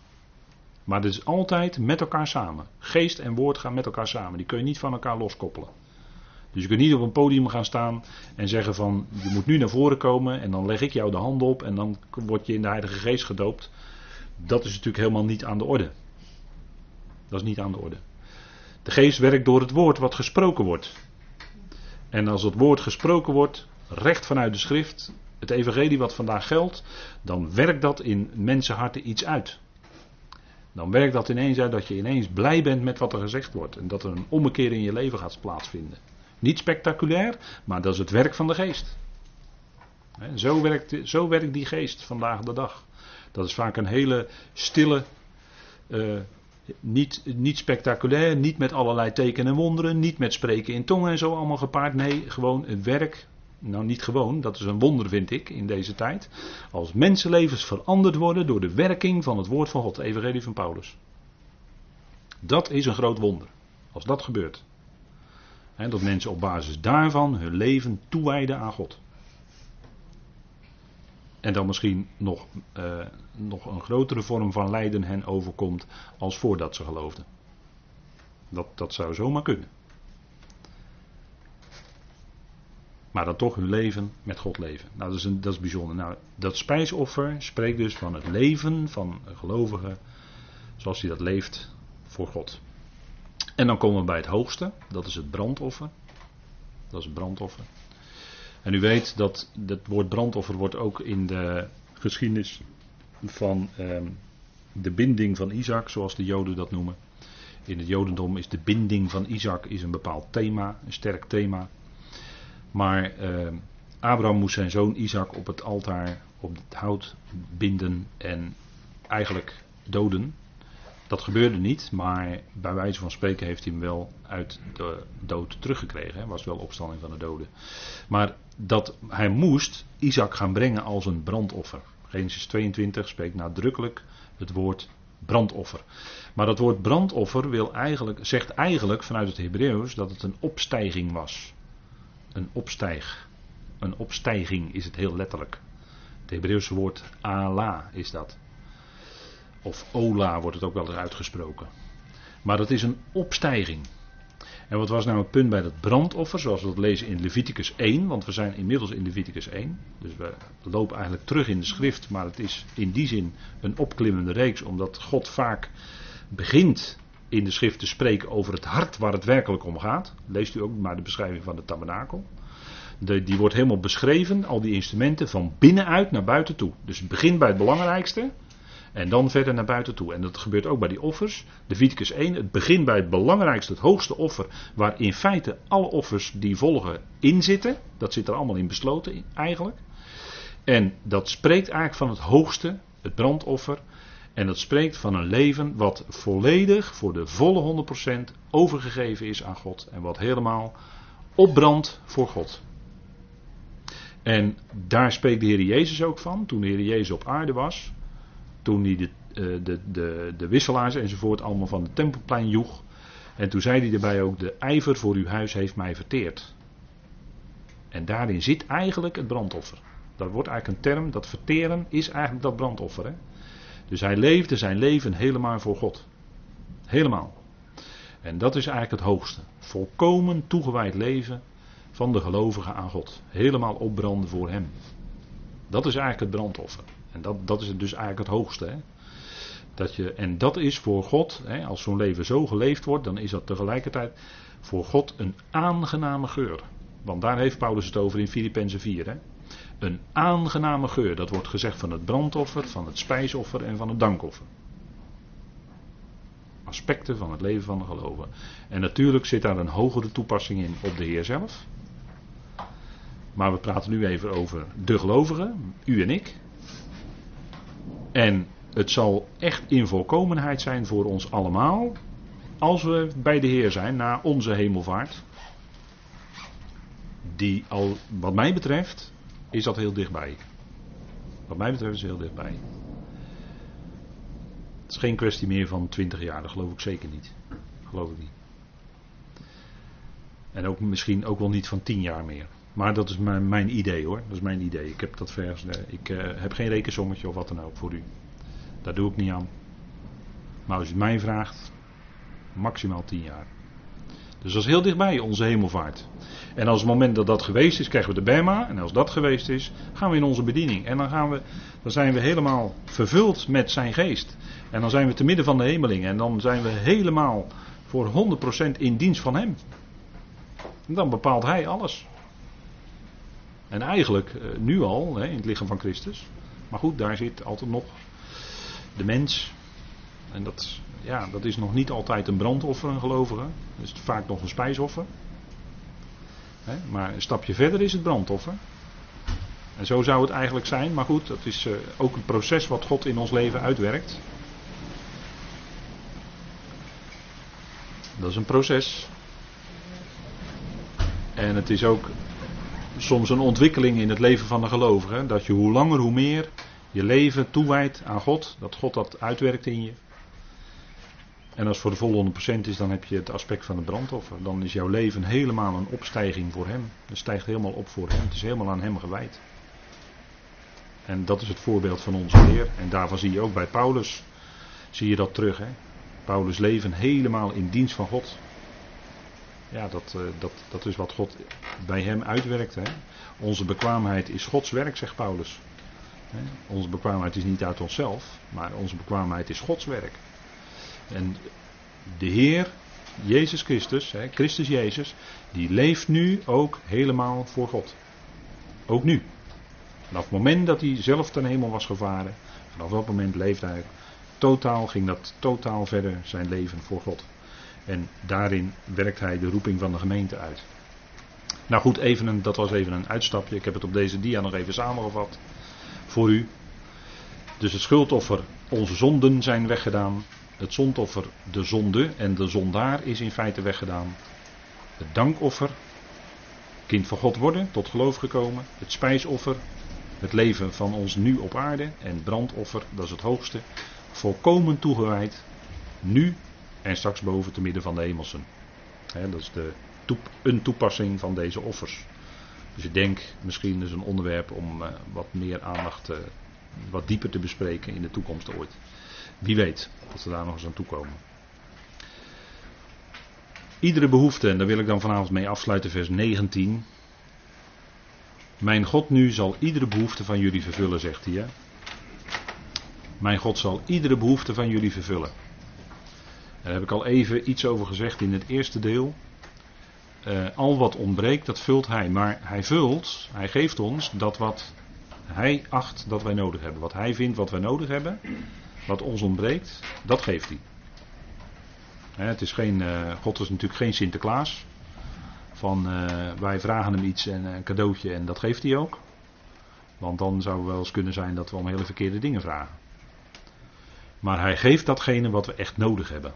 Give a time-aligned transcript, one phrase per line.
[0.83, 2.65] Maar dat is altijd met elkaar samen.
[2.79, 4.37] Geest en woord gaan met elkaar samen.
[4.37, 5.69] Die kun je niet van elkaar loskoppelen.
[6.51, 8.03] Dus je kunt niet op een podium gaan staan
[8.35, 11.17] en zeggen van je moet nu naar voren komen en dan leg ik jou de
[11.17, 13.71] hand op en dan word je in de Heilige Geest gedoopt.
[14.35, 15.91] Dat is natuurlijk helemaal niet aan de orde.
[17.29, 17.97] Dat is niet aan de orde.
[18.83, 20.93] De geest werkt door het woord wat gesproken wordt.
[22.09, 26.83] En als het woord gesproken wordt, recht vanuit de schrift, het evangelie wat vandaag geldt,
[27.21, 29.59] dan werkt dat in mensenharten iets uit.
[30.71, 33.77] Dan werkt dat ineens uit dat je ineens blij bent met wat er gezegd wordt.
[33.77, 35.97] En dat er een ommekeer in je leven gaat plaatsvinden.
[36.39, 38.97] Niet spectaculair, maar dat is het werk van de geest.
[40.35, 42.85] zo, werkt, zo werkt die geest vandaag de dag.
[43.35, 45.03] Dat is vaak een hele stille,
[45.87, 46.19] uh,
[46.79, 51.17] niet, niet spectaculair, niet met allerlei tekenen en wonderen, niet met spreken in tongen en
[51.17, 51.93] zo allemaal gepaard.
[51.93, 53.27] Nee, gewoon het werk.
[53.59, 56.29] Nou, niet gewoon, dat is een wonder, vind ik, in deze tijd.
[56.71, 60.97] Als mensenlevens veranderd worden door de werking van het woord van God, Evangelie van Paulus.
[62.39, 63.47] Dat is een groot wonder,
[63.91, 64.63] als dat gebeurt.
[65.75, 68.99] dat mensen op basis daarvan hun leven toewijden aan God.
[71.45, 72.45] En dan misschien nog,
[72.77, 73.05] uh,
[73.35, 75.85] nog een grotere vorm van lijden hen overkomt
[76.17, 77.25] als voordat ze geloofden.
[78.49, 79.67] Dat, dat zou zomaar kunnen.
[83.11, 84.89] Maar dan toch hun leven met God leven.
[84.93, 85.95] Nou, dat is, een, dat is bijzonder.
[85.95, 89.97] Nou, dat spijsoffer spreekt dus van het leven van een gelovige
[90.75, 92.59] zoals hij dat leeft voor God.
[93.55, 95.89] En dan komen we bij het hoogste, dat is het brandoffer.
[96.89, 97.63] Dat is het brandoffer.
[98.65, 102.61] En u weet dat het woord brandoffer wordt ook in de geschiedenis
[103.25, 104.03] van ehm,
[104.71, 106.95] de binding van Isaac, zoals de Joden dat noemen.
[107.65, 111.69] In het Jodendom is de binding van Isaac is een bepaald thema, een sterk thema.
[112.71, 113.47] Maar uh,
[113.99, 117.15] Abraham moest zijn zoon Isaac op het altaar, op het hout
[117.57, 118.55] binden en
[119.07, 120.33] eigenlijk doden.
[121.07, 125.57] Dat gebeurde niet, maar bij wijze van spreken heeft hij hem wel uit de dood
[125.59, 126.17] teruggekregen.
[126.17, 127.47] Hij was wel opstanding van de doden.
[128.07, 131.81] Maar dat hij moest Isaac gaan brengen als een brandoffer.
[132.07, 134.03] Genesis 22 spreekt nadrukkelijk
[134.37, 134.89] het woord
[135.25, 135.83] brandoffer.
[136.33, 141.11] Maar dat woord brandoffer wil eigenlijk, zegt eigenlijk vanuit het Hebreeuws dat het een opstijging
[141.11, 141.53] was.
[142.31, 143.27] Een opstijg.
[143.79, 145.59] Een opstijging is het heel letterlijk.
[146.21, 148.37] Het Hebreeuwse woord ala is dat.
[149.65, 151.67] Of ola wordt het ook wel eens uitgesproken.
[152.41, 153.87] Maar dat is een opstijging.
[154.69, 157.75] En wat was nou het punt bij dat brandoffer, zoals we dat lezen in Leviticus
[157.75, 161.65] 1, want we zijn inmiddels in Leviticus 1, dus we lopen eigenlijk terug in de
[161.65, 165.69] schrift, maar het is in die zin een opklimmende reeks, omdat God vaak
[166.29, 166.99] begint
[167.29, 170.13] in de schrift te spreken over het hart waar het werkelijk om gaat.
[170.25, 172.25] Leest u ook maar de beschrijving van de tabernakel.
[172.99, 176.71] Die wordt helemaal beschreven, al die instrumenten, van binnenuit naar buiten toe.
[176.85, 178.31] Dus het begint bij het belangrijkste,
[178.95, 180.13] en dan verder naar buiten toe.
[180.13, 181.45] En dat gebeurt ook bij die offers.
[181.67, 184.45] Leviticus 1, het begint bij het belangrijkste, het hoogste offer.
[184.75, 187.77] Waar in feite alle offers die volgen in zitten.
[187.97, 189.77] Dat zit er allemaal in besloten eigenlijk.
[190.63, 193.79] En dat spreekt eigenlijk van het hoogste, het brandoffer.
[194.33, 197.85] En dat spreekt van een leven wat volledig voor de volle
[198.29, 199.87] 100% overgegeven is aan God.
[199.91, 200.73] En wat helemaal
[201.35, 202.61] opbrandt voor God.
[204.23, 207.93] En daar spreekt de Heer Jezus ook van, toen de Heer Jezus op aarde was.
[208.65, 212.83] Toen hij de, eh, de, de, de wisselaars enzovoort allemaal van het tempelplein joeg.
[213.35, 216.53] En toen zei hij erbij ook: De ijver voor uw huis heeft mij verteerd.
[217.89, 219.77] En daarin zit eigenlijk het brandoffer.
[220.15, 223.05] Dat wordt eigenlijk een term, dat verteren is eigenlijk dat brandoffer.
[223.05, 223.13] Hè?
[223.87, 226.07] Dus hij leefde zijn leven helemaal voor God.
[226.85, 227.33] Helemaal.
[228.21, 229.41] En dat is eigenlijk het hoogste.
[229.59, 231.41] Volkomen toegewijd leven
[231.91, 233.21] van de gelovigen aan God.
[233.27, 234.69] Helemaal opbranden voor hem.
[235.67, 236.83] Dat is eigenlijk het brandoffer.
[237.15, 238.65] En dat, dat is dus eigenlijk het hoogste.
[238.65, 238.75] Hè?
[239.73, 243.17] Dat je, en dat is voor God, hè, als zo'n leven zo geleefd wordt, dan
[243.17, 244.19] is dat tegelijkertijd
[244.59, 246.63] voor God een aangename geur.
[247.01, 249.05] Want daar heeft Paulus het over in Filippenzen 4.
[249.05, 249.15] Hè?
[249.79, 253.99] Een aangename geur, dat wordt gezegd van het brandoffer, van het spijsoffer en van het
[253.99, 254.45] dankoffer.
[256.63, 258.27] Aspecten van het leven van de geloven.
[258.69, 261.65] En natuurlijk zit daar een hogere toepassing in op de Heer zelf.
[263.33, 266.35] Maar we praten nu even over de gelovigen, u en ik.
[268.15, 271.91] En het zal echt in volkomenheid zijn voor ons allemaal.
[272.59, 275.23] Als we bij de Heer zijn na onze hemelvaart.
[277.35, 279.13] Die al, wat mij betreft,
[279.49, 280.37] is dat heel dichtbij.
[281.47, 282.59] Wat mij betreft is heel dichtbij.
[284.81, 287.31] Het is geen kwestie meer van 20 jaar, dat geloof ik zeker niet.
[287.89, 288.33] Geloof ik niet.
[290.51, 292.47] En ook misschien ook wel niet van 10 jaar meer.
[292.75, 294.21] Maar dat is mijn, mijn idee hoor.
[294.27, 294.89] Dat is mijn idee.
[294.89, 295.65] Ik heb dat vers.
[295.65, 298.03] Eh, ik uh, heb geen rekensommetje of wat dan ook voor u.
[298.81, 299.47] Daar doe ik niet aan.
[300.65, 301.71] Maar als u mij vraagt,
[302.53, 303.45] maximaal 10 jaar.
[304.41, 306.07] Dus dat is heel dichtbij, onze hemelvaart.
[306.55, 308.69] En als het moment dat dat geweest is, krijgen we de Bema.
[308.69, 310.85] En als dat geweest is, gaan we in onze bediening.
[310.85, 311.41] En dan, gaan we,
[311.81, 314.37] dan zijn we helemaal vervuld met zijn geest.
[314.71, 316.05] En dan zijn we te midden van de hemeling.
[316.05, 317.47] En dan zijn we helemaal
[317.85, 319.55] voor 100% in dienst van hem.
[320.85, 322.05] Dan bepaalt hij alles.
[323.69, 326.27] En eigenlijk eh, nu al, in het lichaam van Christus.
[326.69, 327.83] Maar goed, daar zit altijd nog
[328.97, 329.53] de mens.
[330.31, 333.45] En dat, ja, dat is nog niet altijd een brandoffer, een gelovige.
[333.75, 335.05] Dat is vaak nog een spijsoffer.
[336.89, 338.53] maar een stapje verder is het brandoffer.
[339.77, 340.93] En zo zou het eigenlijk zijn.
[340.93, 344.19] Maar goed, dat is uh, ook een proces wat God in ons leven uitwerkt.
[348.17, 349.07] Dat is een proces.
[351.33, 352.09] En het is ook
[352.97, 355.25] soms een ontwikkeling in het leven van de gelovige.
[355.25, 356.49] Dat je hoe langer hoe meer
[356.91, 358.55] je leven toewijdt aan God.
[358.59, 359.91] Dat God dat uitwerkt in je.
[361.55, 363.85] En als het voor de volle 100% is, dan heb je het aspect van het
[363.85, 364.37] brandoffer.
[364.43, 366.91] Dan is jouw leven helemaal een opstijging voor Hem.
[367.05, 368.21] Het stijgt helemaal op voor Hem.
[368.21, 369.39] Het is helemaal aan Hem gewijd.
[371.05, 372.67] En dat is het voorbeeld van onze Heer.
[372.79, 374.23] En daarvan zie je ook bij Paulus,
[374.89, 375.57] zie je dat terug.
[375.57, 375.67] Hè?
[376.25, 378.37] Paulus leven helemaal in dienst van God.
[379.69, 381.35] Ja, dat, eh, dat, dat is wat God
[381.85, 382.75] bij hem uitwerkt.
[382.75, 382.83] Hè?
[383.39, 385.59] Onze bekwaamheid is Gods werk, zegt Paulus.
[386.67, 390.11] Onze bekwaamheid is niet uit onszelf, maar onze bekwaamheid is Gods werk.
[391.07, 391.37] En
[392.17, 392.71] de Heer,
[393.23, 395.15] Jezus Christus, Christus Jezus,
[395.51, 397.95] die leeft nu ook helemaal voor God.
[398.85, 399.23] Ook nu.
[400.07, 402.35] Vanaf het moment dat hij zelf ten hemel was gevaren,
[402.71, 403.83] vanaf dat moment leefde hij
[404.37, 407.23] totaal, ging dat totaal verder zijn leven voor God.
[407.85, 410.63] En daarin werkt hij de roeping van de gemeente uit.
[411.67, 413.55] Nou goed, even dat was even een uitstapje.
[413.55, 415.39] Ik heb het op deze dia nog even samengevat
[416.05, 416.47] voor u.
[417.57, 420.23] Dus het schuldoffer, onze zonden zijn weggedaan.
[420.57, 424.15] Het zondoffer, de zonde en de zondaar is in feite weggedaan.
[424.97, 425.69] Het dankoffer,
[426.85, 428.63] kind van God worden, tot geloof gekomen.
[428.77, 429.55] Het spijsoffer,
[430.19, 431.89] het leven van ons nu op aarde.
[431.99, 433.59] En brandoffer, dat is het hoogste,
[434.11, 435.43] volkomen toegewijd.
[435.99, 436.35] Nu
[436.85, 438.45] en straks boven te midden van de hemelsen.
[439.13, 439.71] dat is de
[440.41, 442.05] een toepassing van deze offers.
[442.75, 446.17] Dus ik denk misschien is een onderwerp om uh, wat meer aandacht, uh,
[446.89, 448.71] wat dieper te bespreken in de toekomst ooit.
[449.39, 451.13] Wie weet dat we daar nog eens aan toe komen.
[453.79, 456.85] Iedere behoefte, en daar wil ik dan vanavond mee afsluiten, vers 19.
[458.57, 461.33] Mijn God nu zal iedere behoefte van jullie vervullen, zegt hij.
[461.33, 461.45] Hè?
[463.17, 465.44] Mijn God zal iedere behoefte van jullie vervullen.
[466.65, 469.13] Daar heb ik al even iets over gezegd in het eerste deel.
[470.27, 472.09] Uh, al wat ontbreekt, dat vult hij.
[472.09, 474.73] Maar hij vult, hij geeft ons dat wat
[475.25, 476.81] hij acht dat wij nodig hebben.
[476.81, 478.19] Wat hij vindt wat wij nodig hebben,
[478.87, 480.59] wat ons ontbreekt, dat geeft hij.
[482.25, 484.65] het is geen, uh, God is natuurlijk geen Sinterklaas.
[485.53, 488.99] Van uh, wij vragen hem iets en een cadeautje en dat geeft hij ook.
[489.97, 492.75] Want dan zou het wel eens kunnen zijn dat we om hele verkeerde dingen vragen.
[494.19, 496.33] Maar hij geeft datgene wat we echt nodig hebben.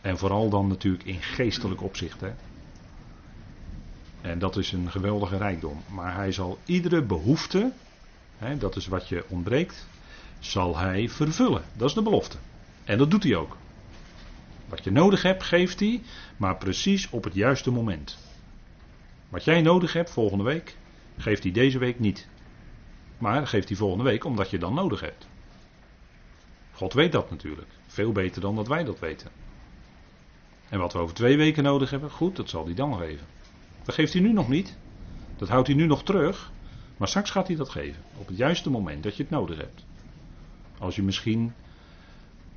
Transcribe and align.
En 0.00 0.18
vooral 0.18 0.48
dan 0.48 0.66
natuurlijk 0.66 1.04
in 1.04 1.22
geestelijk 1.22 1.82
opzicht. 1.82 2.20
Hè. 2.20 2.32
En 4.20 4.38
dat 4.38 4.56
is 4.56 4.72
een 4.72 4.90
geweldige 4.90 5.36
rijkdom. 5.36 5.82
Maar 5.88 6.14
hij 6.14 6.32
zal 6.32 6.58
iedere 6.64 7.02
behoefte, 7.02 7.72
hè, 8.38 8.56
dat 8.56 8.76
is 8.76 8.86
wat 8.86 9.08
je 9.08 9.24
ontbreekt, 9.28 9.86
zal 10.38 10.76
hij 10.76 11.08
vervullen. 11.08 11.62
Dat 11.76 11.88
is 11.88 11.94
de 11.94 12.02
belofte. 12.02 12.36
En 12.84 12.98
dat 12.98 13.10
doet 13.10 13.22
hij 13.22 13.36
ook. 13.36 13.56
Wat 14.68 14.84
je 14.84 14.90
nodig 14.90 15.22
hebt, 15.22 15.42
geeft 15.42 15.80
hij, 15.80 16.02
maar 16.36 16.56
precies 16.56 17.10
op 17.10 17.24
het 17.24 17.34
juiste 17.34 17.70
moment. 17.70 18.18
Wat 19.28 19.44
jij 19.44 19.60
nodig 19.60 19.92
hebt 19.92 20.10
volgende 20.10 20.44
week, 20.44 20.76
geeft 21.18 21.42
hij 21.42 21.52
deze 21.52 21.78
week 21.78 21.98
niet. 21.98 22.28
Maar 23.18 23.46
geeft 23.46 23.68
hij 23.68 23.76
volgende 23.76 24.04
week 24.04 24.24
omdat 24.24 24.50
je 24.50 24.58
dan 24.58 24.74
nodig 24.74 25.00
hebt. 25.00 25.26
God 26.72 26.92
weet 26.92 27.12
dat 27.12 27.30
natuurlijk. 27.30 27.68
Veel 27.86 28.12
beter 28.12 28.40
dan 28.40 28.56
dat 28.56 28.68
wij 28.68 28.84
dat 28.84 28.98
weten. 28.98 29.30
En 30.70 30.78
wat 30.78 30.92
we 30.92 30.98
over 30.98 31.14
twee 31.14 31.36
weken 31.36 31.62
nodig 31.62 31.90
hebben, 31.90 32.10
goed, 32.10 32.36
dat 32.36 32.48
zal 32.48 32.64
hij 32.64 32.74
dan 32.74 32.98
geven. 32.98 33.26
Dat 33.84 33.94
geeft 33.94 34.12
hij 34.12 34.22
nu 34.22 34.32
nog 34.32 34.48
niet. 34.48 34.76
Dat 35.36 35.48
houdt 35.48 35.66
hij 35.66 35.76
nu 35.76 35.86
nog 35.86 36.02
terug. 36.02 36.52
Maar 36.96 37.08
straks 37.08 37.30
gaat 37.30 37.46
hij 37.46 37.56
dat 37.56 37.68
geven. 37.68 38.02
Op 38.16 38.26
het 38.26 38.36
juiste 38.36 38.70
moment 38.70 39.02
dat 39.02 39.16
je 39.16 39.22
het 39.22 39.32
nodig 39.32 39.56
hebt. 39.56 39.84
Als 40.78 40.96
je 40.96 41.02
misschien 41.02 41.52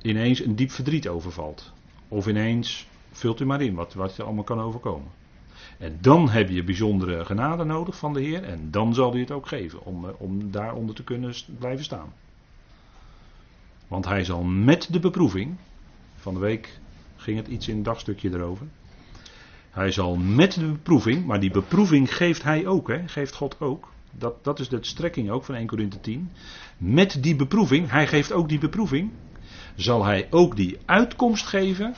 ineens 0.02 0.44
een 0.44 0.56
diep 0.56 0.70
verdriet 0.70 1.08
overvalt. 1.08 1.72
Of 2.08 2.26
ineens, 2.26 2.86
vult 3.12 3.40
u 3.40 3.44
maar 3.44 3.62
in 3.62 3.74
wat, 3.74 3.94
wat 3.94 4.16
je 4.16 4.22
allemaal 4.22 4.44
kan 4.44 4.60
overkomen. 4.60 5.10
En 5.78 5.98
dan 6.00 6.28
heb 6.28 6.48
je 6.48 6.64
bijzondere 6.64 7.24
genade 7.24 7.64
nodig 7.64 7.96
van 7.96 8.12
de 8.12 8.20
Heer. 8.20 8.42
En 8.42 8.70
dan 8.70 8.94
zal 8.94 9.10
hij 9.10 9.20
het 9.20 9.30
ook 9.30 9.46
geven. 9.46 9.84
Om, 9.84 10.08
eh, 10.08 10.10
om 10.18 10.50
daaronder 10.50 10.94
te 10.94 11.04
kunnen 11.04 11.34
blijven 11.58 11.84
staan. 11.84 12.12
Want 13.88 14.04
hij 14.04 14.24
zal 14.24 14.42
met 14.42 14.92
de 14.92 15.00
beproeving. 15.00 15.56
Van 16.16 16.34
de 16.34 16.40
week 16.40 16.80
ging 17.24 17.36
het 17.36 17.48
iets 17.48 17.68
in 17.68 17.76
een 17.76 17.82
dagstukje 17.82 18.30
erover. 18.32 18.66
Hij 19.70 19.90
zal 19.90 20.16
met 20.16 20.54
de 20.54 20.66
beproeving, 20.66 21.26
maar 21.26 21.40
die 21.40 21.50
beproeving 21.50 22.16
geeft 22.16 22.42
hij 22.42 22.66
ook, 22.66 22.88
hè, 22.88 23.08
geeft 23.08 23.34
God 23.34 23.60
ook. 23.60 23.92
Dat, 24.10 24.44
dat 24.44 24.60
is 24.60 24.68
de 24.68 24.78
strekking 24.80 25.30
ook 25.30 25.44
van 25.44 25.54
1 25.54 25.66
Corinthe 25.66 26.00
10. 26.00 26.30
Met 26.76 27.22
die 27.22 27.36
beproeving, 27.36 27.90
hij 27.90 28.06
geeft 28.06 28.32
ook 28.32 28.48
die 28.48 28.58
beproeving, 28.58 29.10
zal 29.74 30.04
hij 30.04 30.26
ook 30.30 30.56
die 30.56 30.78
uitkomst 30.84 31.46
geven, 31.46 31.94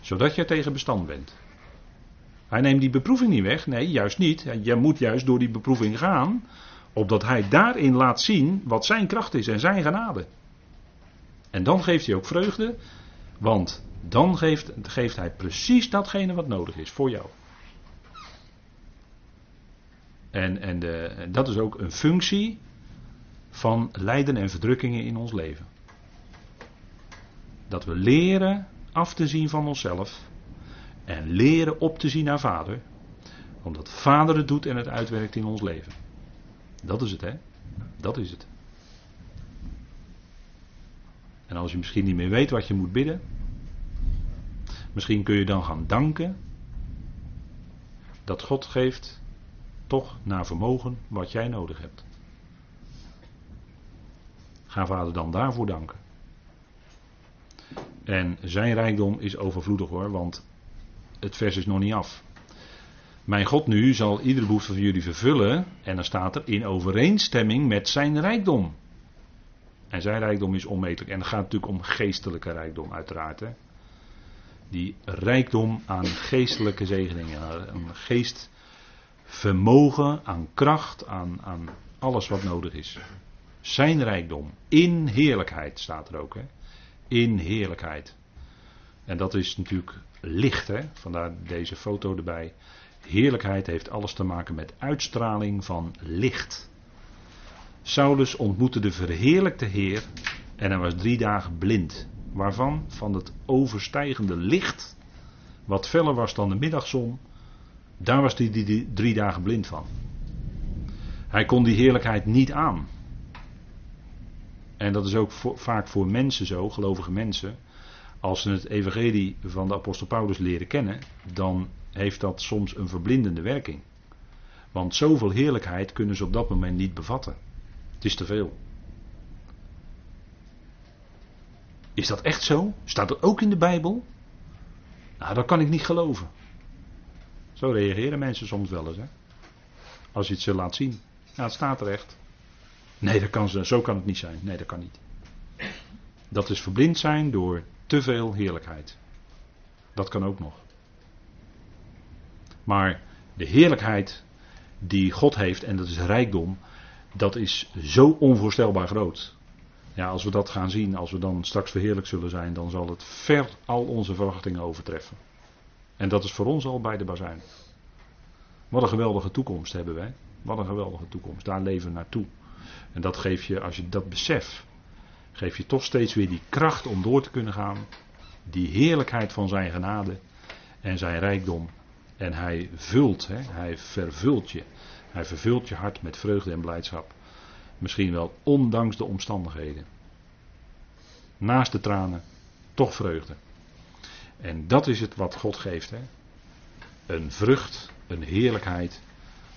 zodat 0.00 0.34
je 0.34 0.44
tegen 0.44 0.72
bestand 0.72 1.06
bent. 1.06 1.36
Hij 2.48 2.60
neemt 2.60 2.80
die 2.80 2.90
beproeving 2.90 3.30
niet 3.30 3.42
weg, 3.42 3.66
nee, 3.66 3.90
juist 3.90 4.18
niet. 4.18 4.46
Je 4.62 4.74
moet 4.74 4.98
juist 4.98 5.26
door 5.26 5.38
die 5.38 5.50
beproeving 5.50 5.98
gaan, 5.98 6.44
opdat 6.92 7.22
hij 7.22 7.48
daarin 7.48 7.94
laat 7.94 8.20
zien 8.20 8.62
wat 8.64 8.86
zijn 8.86 9.06
kracht 9.06 9.34
is 9.34 9.48
en 9.48 9.60
zijn 9.60 9.82
genade. 9.82 10.26
En 11.50 11.62
dan 11.62 11.82
geeft 11.82 12.06
hij 12.06 12.14
ook 12.14 12.26
vreugde, 12.26 12.74
want 13.38 13.84
dan 14.00 14.38
geeft, 14.38 14.72
geeft 14.82 15.16
hij 15.16 15.30
precies 15.30 15.90
datgene 15.90 16.34
wat 16.34 16.48
nodig 16.48 16.76
is 16.76 16.90
voor 16.90 17.10
jou. 17.10 17.26
En, 20.30 20.60
en 20.60 20.78
de, 20.78 21.26
dat 21.30 21.48
is 21.48 21.56
ook 21.56 21.78
een 21.78 21.92
functie 21.92 22.58
van 23.50 23.88
lijden 23.92 24.36
en 24.36 24.50
verdrukkingen 24.50 25.04
in 25.04 25.16
ons 25.16 25.32
leven. 25.32 25.66
Dat 27.68 27.84
we 27.84 27.94
leren 27.94 28.68
af 28.92 29.14
te 29.14 29.26
zien 29.26 29.48
van 29.48 29.66
onszelf 29.66 30.28
en 31.04 31.30
leren 31.30 31.80
op 31.80 31.98
te 31.98 32.08
zien 32.08 32.24
naar 32.24 32.40
Vader. 32.40 32.80
Omdat 33.62 33.90
Vader 33.90 34.36
het 34.36 34.48
doet 34.48 34.66
en 34.66 34.76
het 34.76 34.88
uitwerkt 34.88 35.36
in 35.36 35.44
ons 35.44 35.60
leven. 35.60 35.92
Dat 36.82 37.02
is 37.02 37.10
het, 37.10 37.20
hè? 37.20 37.32
Dat 37.96 38.16
is 38.16 38.30
het. 38.30 38.46
En 41.46 41.56
als 41.56 41.72
je 41.72 41.78
misschien 41.78 42.04
niet 42.04 42.14
meer 42.14 42.28
weet 42.28 42.50
wat 42.50 42.66
je 42.66 42.74
moet 42.74 42.92
bidden, 42.92 43.20
Misschien 44.92 45.22
kun 45.22 45.34
je 45.34 45.44
dan 45.44 45.64
gaan 45.64 45.86
danken 45.86 46.36
dat 48.24 48.42
God 48.42 48.64
geeft 48.64 49.20
toch 49.86 50.16
naar 50.22 50.46
vermogen 50.46 50.98
wat 51.08 51.32
jij 51.32 51.48
nodig 51.48 51.80
hebt. 51.80 52.04
Ga 54.66 54.86
vader 54.86 55.12
dan 55.12 55.30
daarvoor 55.30 55.66
danken. 55.66 55.96
En 58.04 58.38
zijn 58.40 58.74
rijkdom 58.74 59.16
is 59.18 59.36
overvloedig 59.36 59.88
hoor, 59.88 60.10
want 60.10 60.46
het 61.20 61.36
vers 61.36 61.56
is 61.56 61.66
nog 61.66 61.78
niet 61.78 61.92
af. 61.92 62.22
Mijn 63.24 63.44
God 63.44 63.66
nu 63.66 63.94
zal 63.94 64.20
iedere 64.20 64.46
behoefte 64.46 64.72
van 64.72 64.82
jullie 64.82 65.02
vervullen. 65.02 65.66
En 65.82 65.94
dan 65.94 66.04
staat 66.04 66.36
er 66.36 66.42
in 66.44 66.66
overeenstemming 66.66 67.68
met 67.68 67.88
zijn 67.88 68.20
rijkdom. 68.20 68.74
En 69.88 70.02
zijn 70.02 70.18
rijkdom 70.18 70.54
is 70.54 70.64
onmetelijk. 70.64 71.10
En 71.10 71.18
het 71.18 71.28
gaat 71.28 71.42
natuurlijk 71.42 71.72
om 71.72 71.82
geestelijke 71.82 72.52
rijkdom, 72.52 72.92
uiteraard. 72.92 73.40
Hè? 73.40 73.48
Die 74.70 74.94
rijkdom 75.04 75.82
aan 75.86 76.06
geestelijke 76.06 76.86
zegeningen, 76.86 77.40
aan 77.40 77.90
geestvermogen, 77.92 80.20
aan 80.24 80.48
kracht, 80.54 81.06
aan, 81.06 81.38
aan 81.42 81.68
alles 81.98 82.28
wat 82.28 82.42
nodig 82.42 82.72
is. 82.72 82.98
Zijn 83.60 84.02
rijkdom 84.02 84.50
in 84.68 85.06
heerlijkheid 85.06 85.80
staat 85.80 86.08
er 86.08 86.16
ook. 86.16 86.34
Hè? 86.34 86.42
In 87.08 87.38
heerlijkheid. 87.38 88.16
En 89.04 89.16
dat 89.16 89.34
is 89.34 89.56
natuurlijk 89.56 89.92
licht, 90.20 90.68
hè? 90.68 90.80
vandaar 90.92 91.32
deze 91.46 91.76
foto 91.76 92.16
erbij. 92.16 92.52
Heerlijkheid 93.06 93.66
heeft 93.66 93.90
alles 93.90 94.12
te 94.12 94.24
maken 94.24 94.54
met 94.54 94.74
uitstraling 94.78 95.64
van 95.64 95.94
licht. 96.00 96.70
Saulus 97.82 98.36
ontmoette 98.36 98.80
de 98.80 98.92
verheerlijkte 98.92 99.64
Heer 99.64 100.02
en 100.56 100.70
hij 100.70 100.80
was 100.80 100.94
drie 100.94 101.18
dagen 101.18 101.58
blind. 101.58 102.08
Waarvan? 102.32 102.84
Van 102.88 103.14
het 103.14 103.32
overstijgende 103.46 104.36
licht, 104.36 104.96
wat 105.64 105.88
feller 105.88 106.14
was 106.14 106.34
dan 106.34 106.48
de 106.48 106.54
middagzon, 106.54 107.18
daar 107.96 108.22
was 108.22 108.34
hij 108.34 108.50
die, 108.50 108.92
drie 108.92 109.14
dagen 109.14 109.42
blind 109.42 109.66
van. 109.66 109.84
Hij 111.28 111.44
kon 111.44 111.64
die 111.64 111.76
heerlijkheid 111.76 112.26
niet 112.26 112.52
aan. 112.52 112.88
En 114.76 114.92
dat 114.92 115.06
is 115.06 115.14
ook 115.14 115.30
vaak 115.54 115.88
voor 115.88 116.06
mensen 116.06 116.46
zo, 116.46 116.70
gelovige 116.70 117.10
mensen. 117.10 117.58
Als 118.20 118.42
ze 118.42 118.50
het 118.50 118.68
evangelie 118.68 119.36
van 119.44 119.68
de 119.68 119.74
apostel 119.74 120.06
Paulus 120.06 120.38
leren 120.38 120.66
kennen, 120.66 120.98
dan 121.32 121.68
heeft 121.90 122.20
dat 122.20 122.40
soms 122.40 122.76
een 122.76 122.88
verblindende 122.88 123.40
werking. 123.40 123.80
Want 124.72 124.94
zoveel 124.94 125.30
heerlijkheid 125.30 125.92
kunnen 125.92 126.16
ze 126.16 126.24
op 126.24 126.32
dat 126.32 126.48
moment 126.48 126.76
niet 126.76 126.94
bevatten. 126.94 127.36
Het 127.94 128.04
is 128.04 128.14
te 128.14 128.24
veel. 128.24 128.58
Is 131.94 132.06
dat 132.06 132.20
echt 132.20 132.42
zo? 132.42 132.72
Staat 132.84 133.08
dat 133.08 133.22
ook 133.22 133.40
in 133.40 133.50
de 133.50 133.56
Bijbel? 133.56 134.04
Nou, 135.18 135.34
dat 135.34 135.46
kan 135.46 135.60
ik 135.60 135.68
niet 135.68 135.84
geloven. 135.84 136.28
Zo 137.52 137.70
reageren 137.70 138.18
mensen 138.18 138.46
soms 138.46 138.70
wel 138.70 138.86
eens. 138.88 138.96
Hè? 138.96 139.04
Als 140.12 140.26
je 140.26 140.32
het 140.32 140.42
ze 140.42 140.54
laat 140.54 140.74
zien. 140.74 141.00
Nou, 141.36 141.42
het 141.42 141.52
staat 141.52 141.80
er 141.80 141.88
echt. 141.88 142.18
Nee, 142.98 143.20
dat 143.20 143.30
kan, 143.30 143.48
zo 143.48 143.80
kan 143.80 143.96
het 143.96 144.04
niet 144.04 144.18
zijn. 144.18 144.38
Nee, 144.42 144.56
dat 144.56 144.66
kan 144.66 144.78
niet. 144.78 144.98
Dat 146.28 146.50
is 146.50 146.60
verblind 146.60 146.98
zijn 146.98 147.30
door 147.30 147.62
te 147.86 148.02
veel 148.02 148.32
heerlijkheid. 148.32 148.96
Dat 149.94 150.08
kan 150.08 150.24
ook 150.24 150.38
nog. 150.38 150.54
Maar 152.64 153.02
de 153.34 153.44
heerlijkheid 153.44 154.22
die 154.78 155.10
God 155.10 155.34
heeft, 155.34 155.62
en 155.62 155.76
dat 155.76 155.86
is 155.86 155.98
rijkdom, 155.98 156.58
dat 157.12 157.36
is 157.36 157.72
zo 157.82 158.08
onvoorstelbaar 158.08 158.86
groot. 158.86 159.36
Ja, 159.94 160.08
als 160.08 160.24
we 160.24 160.30
dat 160.30 160.48
gaan 160.48 160.70
zien, 160.70 160.96
als 160.96 161.10
we 161.10 161.18
dan 161.18 161.44
straks 161.44 161.70
verheerlijk 161.70 162.06
zullen 162.06 162.30
zijn, 162.30 162.52
dan 162.52 162.70
zal 162.70 162.88
het 162.88 163.04
ver 163.04 163.48
al 163.64 163.84
onze 163.84 164.14
verwachtingen 164.14 164.60
overtreffen. 164.60 165.16
En 165.96 166.08
dat 166.08 166.24
is 166.24 166.32
voor 166.32 166.46
ons 166.46 166.66
al 166.66 166.80
bij 166.80 166.96
de 166.96 167.04
bazuin. 167.04 167.40
Wat 168.68 168.82
een 168.82 168.88
geweldige 168.88 169.30
toekomst 169.30 169.72
hebben 169.72 169.94
wij. 169.94 170.14
Wat 170.42 170.58
een 170.58 170.66
geweldige 170.66 171.08
toekomst. 171.08 171.44
Daar 171.44 171.60
leven 171.60 171.88
we 171.88 171.94
naartoe. 171.94 172.24
En 172.92 173.00
dat 173.00 173.16
geeft 173.16 173.44
je, 173.44 173.60
als 173.60 173.76
je 173.76 173.88
dat 173.88 174.08
beseft, 174.08 174.64
geef 175.32 175.56
je 175.56 175.66
toch 175.66 175.84
steeds 175.84 176.14
weer 176.14 176.28
die 176.28 176.40
kracht 176.48 176.86
om 176.86 177.02
door 177.02 177.22
te 177.22 177.30
kunnen 177.30 177.52
gaan. 177.52 177.76
Die 178.44 178.68
heerlijkheid 178.68 179.32
van 179.32 179.48
zijn 179.48 179.70
genade 179.70 180.18
en 180.80 180.98
zijn 180.98 181.18
rijkdom. 181.18 181.68
En 182.16 182.32
hij 182.32 182.70
vult, 182.74 183.26
hè, 183.26 183.38
hij 183.40 183.78
vervult 183.78 184.50
je. 184.50 184.62
Hij 185.10 185.24
vervult 185.24 185.68
je 185.68 185.74
hart 185.74 186.02
met 186.02 186.16
vreugde 186.16 186.52
en 186.52 186.60
blijdschap. 186.60 187.14
Misschien 187.80 188.12
wel 188.12 188.34
ondanks 188.42 188.96
de 188.96 189.04
omstandigheden. 189.04 189.84
Naast 191.38 191.72
de 191.72 191.80
tranen, 191.80 192.22
toch 192.74 192.94
vreugde. 192.94 193.34
En 194.40 194.68
dat 194.68 194.86
is 194.86 195.00
het 195.00 195.16
wat 195.16 195.34
God 195.34 195.56
geeft. 195.56 195.90
Hè? 195.90 195.98
Een 197.06 197.32
vrucht, 197.32 197.90
een 198.06 198.22
heerlijkheid. 198.22 199.00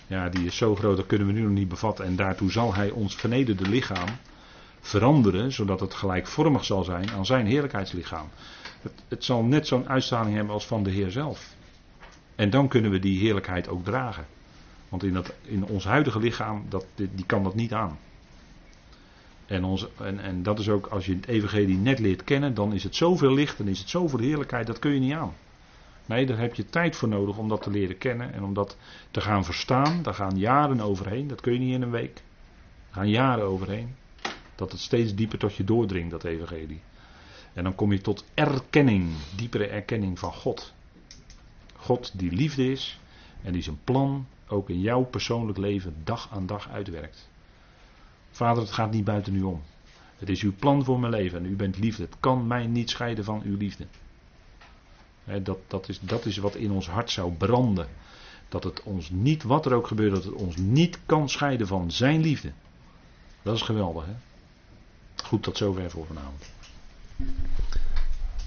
Ja, 0.08 0.30
die 0.30 0.46
is 0.46 0.58
zo 0.58 0.76
groot, 0.76 0.98
dat 0.98 1.06
kunnen 1.06 1.28
we 1.28 1.34
nu 1.34 1.42
nog 1.42 1.52
niet 1.52 1.68
bevatten. 1.68 2.06
En 2.06 2.16
daartoe 2.16 2.52
zal 2.52 2.74
Hij 2.74 2.90
ons 2.90 3.16
vernederde 3.16 3.70
lichaam 3.70 4.10
veranderen, 4.82 5.52
zodat 5.52 5.80
het 5.80 5.94
gelijkvormig 5.94 6.66
zal 6.66 6.84
zijn 6.84 7.12
aan 7.12 7.26
zijn 7.26 7.46
heerlijkheidslichaam. 7.46 8.30
Het, 8.82 8.94
het 9.08 9.24
zal 9.24 9.44
net 9.44 9.68
zo'n 9.68 9.90
uitstraling 9.90 10.36
hebben 10.36 10.54
als 10.54 10.66
van 10.66 10.84
de 10.84 10.92
Heer 10.92 11.12
zelf. 11.12 11.56
En 12.36 12.50
dan 12.50 12.68
kunnen 12.68 12.92
we 12.92 13.00
die 13.00 13.20
heerlijkheid 13.20 13.68
ook 13.68 13.84
dragen. 13.84 14.26
Want 14.90 15.04
in, 15.04 15.14
dat, 15.14 15.34
in 15.42 15.66
ons 15.66 15.84
huidige 15.84 16.20
lichaam, 16.20 16.66
dat, 16.70 16.86
die 16.96 17.26
kan 17.26 17.44
dat 17.44 17.56
niet 17.56 17.74
aan. 17.74 17.98
En, 19.54 19.64
ons, 19.64 19.88
en, 19.98 20.20
en 20.20 20.44
dat 20.44 20.60
is 20.60 20.70
ook, 20.70 20.86
als 20.88 21.06
je 21.06 21.16
het 21.16 21.28
evangelie 21.28 21.78
net 21.78 22.00
leert 22.00 22.24
kennen, 22.24 22.54
dan 22.54 22.74
is 22.74 22.84
het 22.84 22.96
zoveel 22.96 23.34
licht 23.34 23.60
en 23.60 23.68
is 23.68 23.80
het 23.80 23.90
zoveel 23.90 24.20
heerlijkheid, 24.20 24.68
dat 24.68 24.80
kun 24.80 24.94
je 24.94 25.00
niet 25.00 25.14
aan. 25.14 25.34
Nee, 26.06 26.26
daar 26.26 26.38
heb 26.38 26.56
je 26.56 26.66
tijd 26.66 26.96
voor 26.96 27.08
nodig 27.08 27.38
om 27.38 27.50
dat 27.50 27.62
te 27.62 27.70
leren 27.70 27.98
kennen 27.98 28.34
en 28.34 28.44
om 28.44 28.54
dat 28.54 28.78
te 29.12 29.22
gaan 29.22 29.46
verstaan. 29.46 30.04
Daar 30.04 30.14
gaan 30.14 30.38
jaren 30.38 30.82
overheen, 30.82 31.28
dat 31.28 31.42
kun 31.42 31.54
je 31.54 31.60
niet 31.60 31.74
in 31.74 31.82
een 31.82 31.92
week. 31.92 32.18
Er 32.90 32.94
gaan 32.94 33.10
jaren 33.10 33.46
overheen. 33.46 33.96
Dat 34.56 34.72
het 34.72 34.82
steeds 34.82 35.16
dieper 35.16 35.40
tot 35.40 35.56
je 35.56 35.64
doordringt, 35.64 36.12
dat 36.12 36.24
evangelie. 36.24 36.82
En 37.54 37.64
dan 37.64 37.76
kom 37.76 37.92
je 37.92 38.02
tot 38.02 38.26
erkenning, 38.34 39.10
diepere 39.36 39.68
erkenning 39.68 40.20
van 40.20 40.34
God. 40.34 40.74
God 41.76 42.20
die 42.20 42.32
liefde 42.32 42.72
is 42.72 43.00
en 43.44 43.54
die 43.54 43.62
zijn 43.62 43.80
plan 43.84 44.28
ook 44.48 44.70
in 44.70 44.82
jouw 44.82 45.04
persoonlijk 45.04 45.58
leven 45.58 45.96
dag 46.04 46.30
aan 46.32 46.46
dag 46.46 46.70
uitwerkt. 46.70 47.32
Vader, 48.34 48.64
het 48.64 48.72
gaat 48.72 48.92
niet 48.92 49.04
buiten 49.04 49.36
u 49.36 49.42
om. 49.42 49.62
Het 50.18 50.30
is 50.30 50.42
uw 50.42 50.54
plan 50.60 50.84
voor 50.84 51.00
mijn 51.00 51.12
leven 51.12 51.40
en 51.40 51.46
u 51.52 51.56
bent 51.56 51.78
liefde. 51.78 52.04
Het 52.04 52.16
kan 52.20 52.48
mij 52.48 52.68
niet 52.68 52.90
scheiden 52.90 53.24
van 53.24 53.42
uw 53.46 53.58
liefde. 53.58 53.86
dat, 55.44 55.58
dat, 55.68 55.90
is, 55.90 56.00
dat 56.00 56.26
is 56.26 56.38
wat 56.38 56.56
in 56.56 56.72
ons 56.72 56.90
hart 56.90 57.12
zou 57.12 57.32
branden. 57.34 57.88
Dat 58.50 58.64
het 58.64 58.84
ons 58.84 59.10
niet, 59.10 59.44
wat 59.44 59.66
er 59.66 59.74
ook 59.74 59.88
gebeurt, 59.88 60.12
dat 60.12 60.24
het 60.24 60.34
ons 60.34 60.56
niet 60.58 61.00
kan 61.06 61.30
scheiden 61.30 61.68
van 61.68 61.92
zijn 61.92 62.22
liefde. 62.22 62.52
Dat 63.42 63.56
is 63.56 63.62
geweldig, 63.62 64.06
hè? 64.06 64.14
Goed, 65.24 65.44
tot 65.44 65.58
zover 65.58 65.90
voor 65.90 66.06
vanavond. 66.06 66.52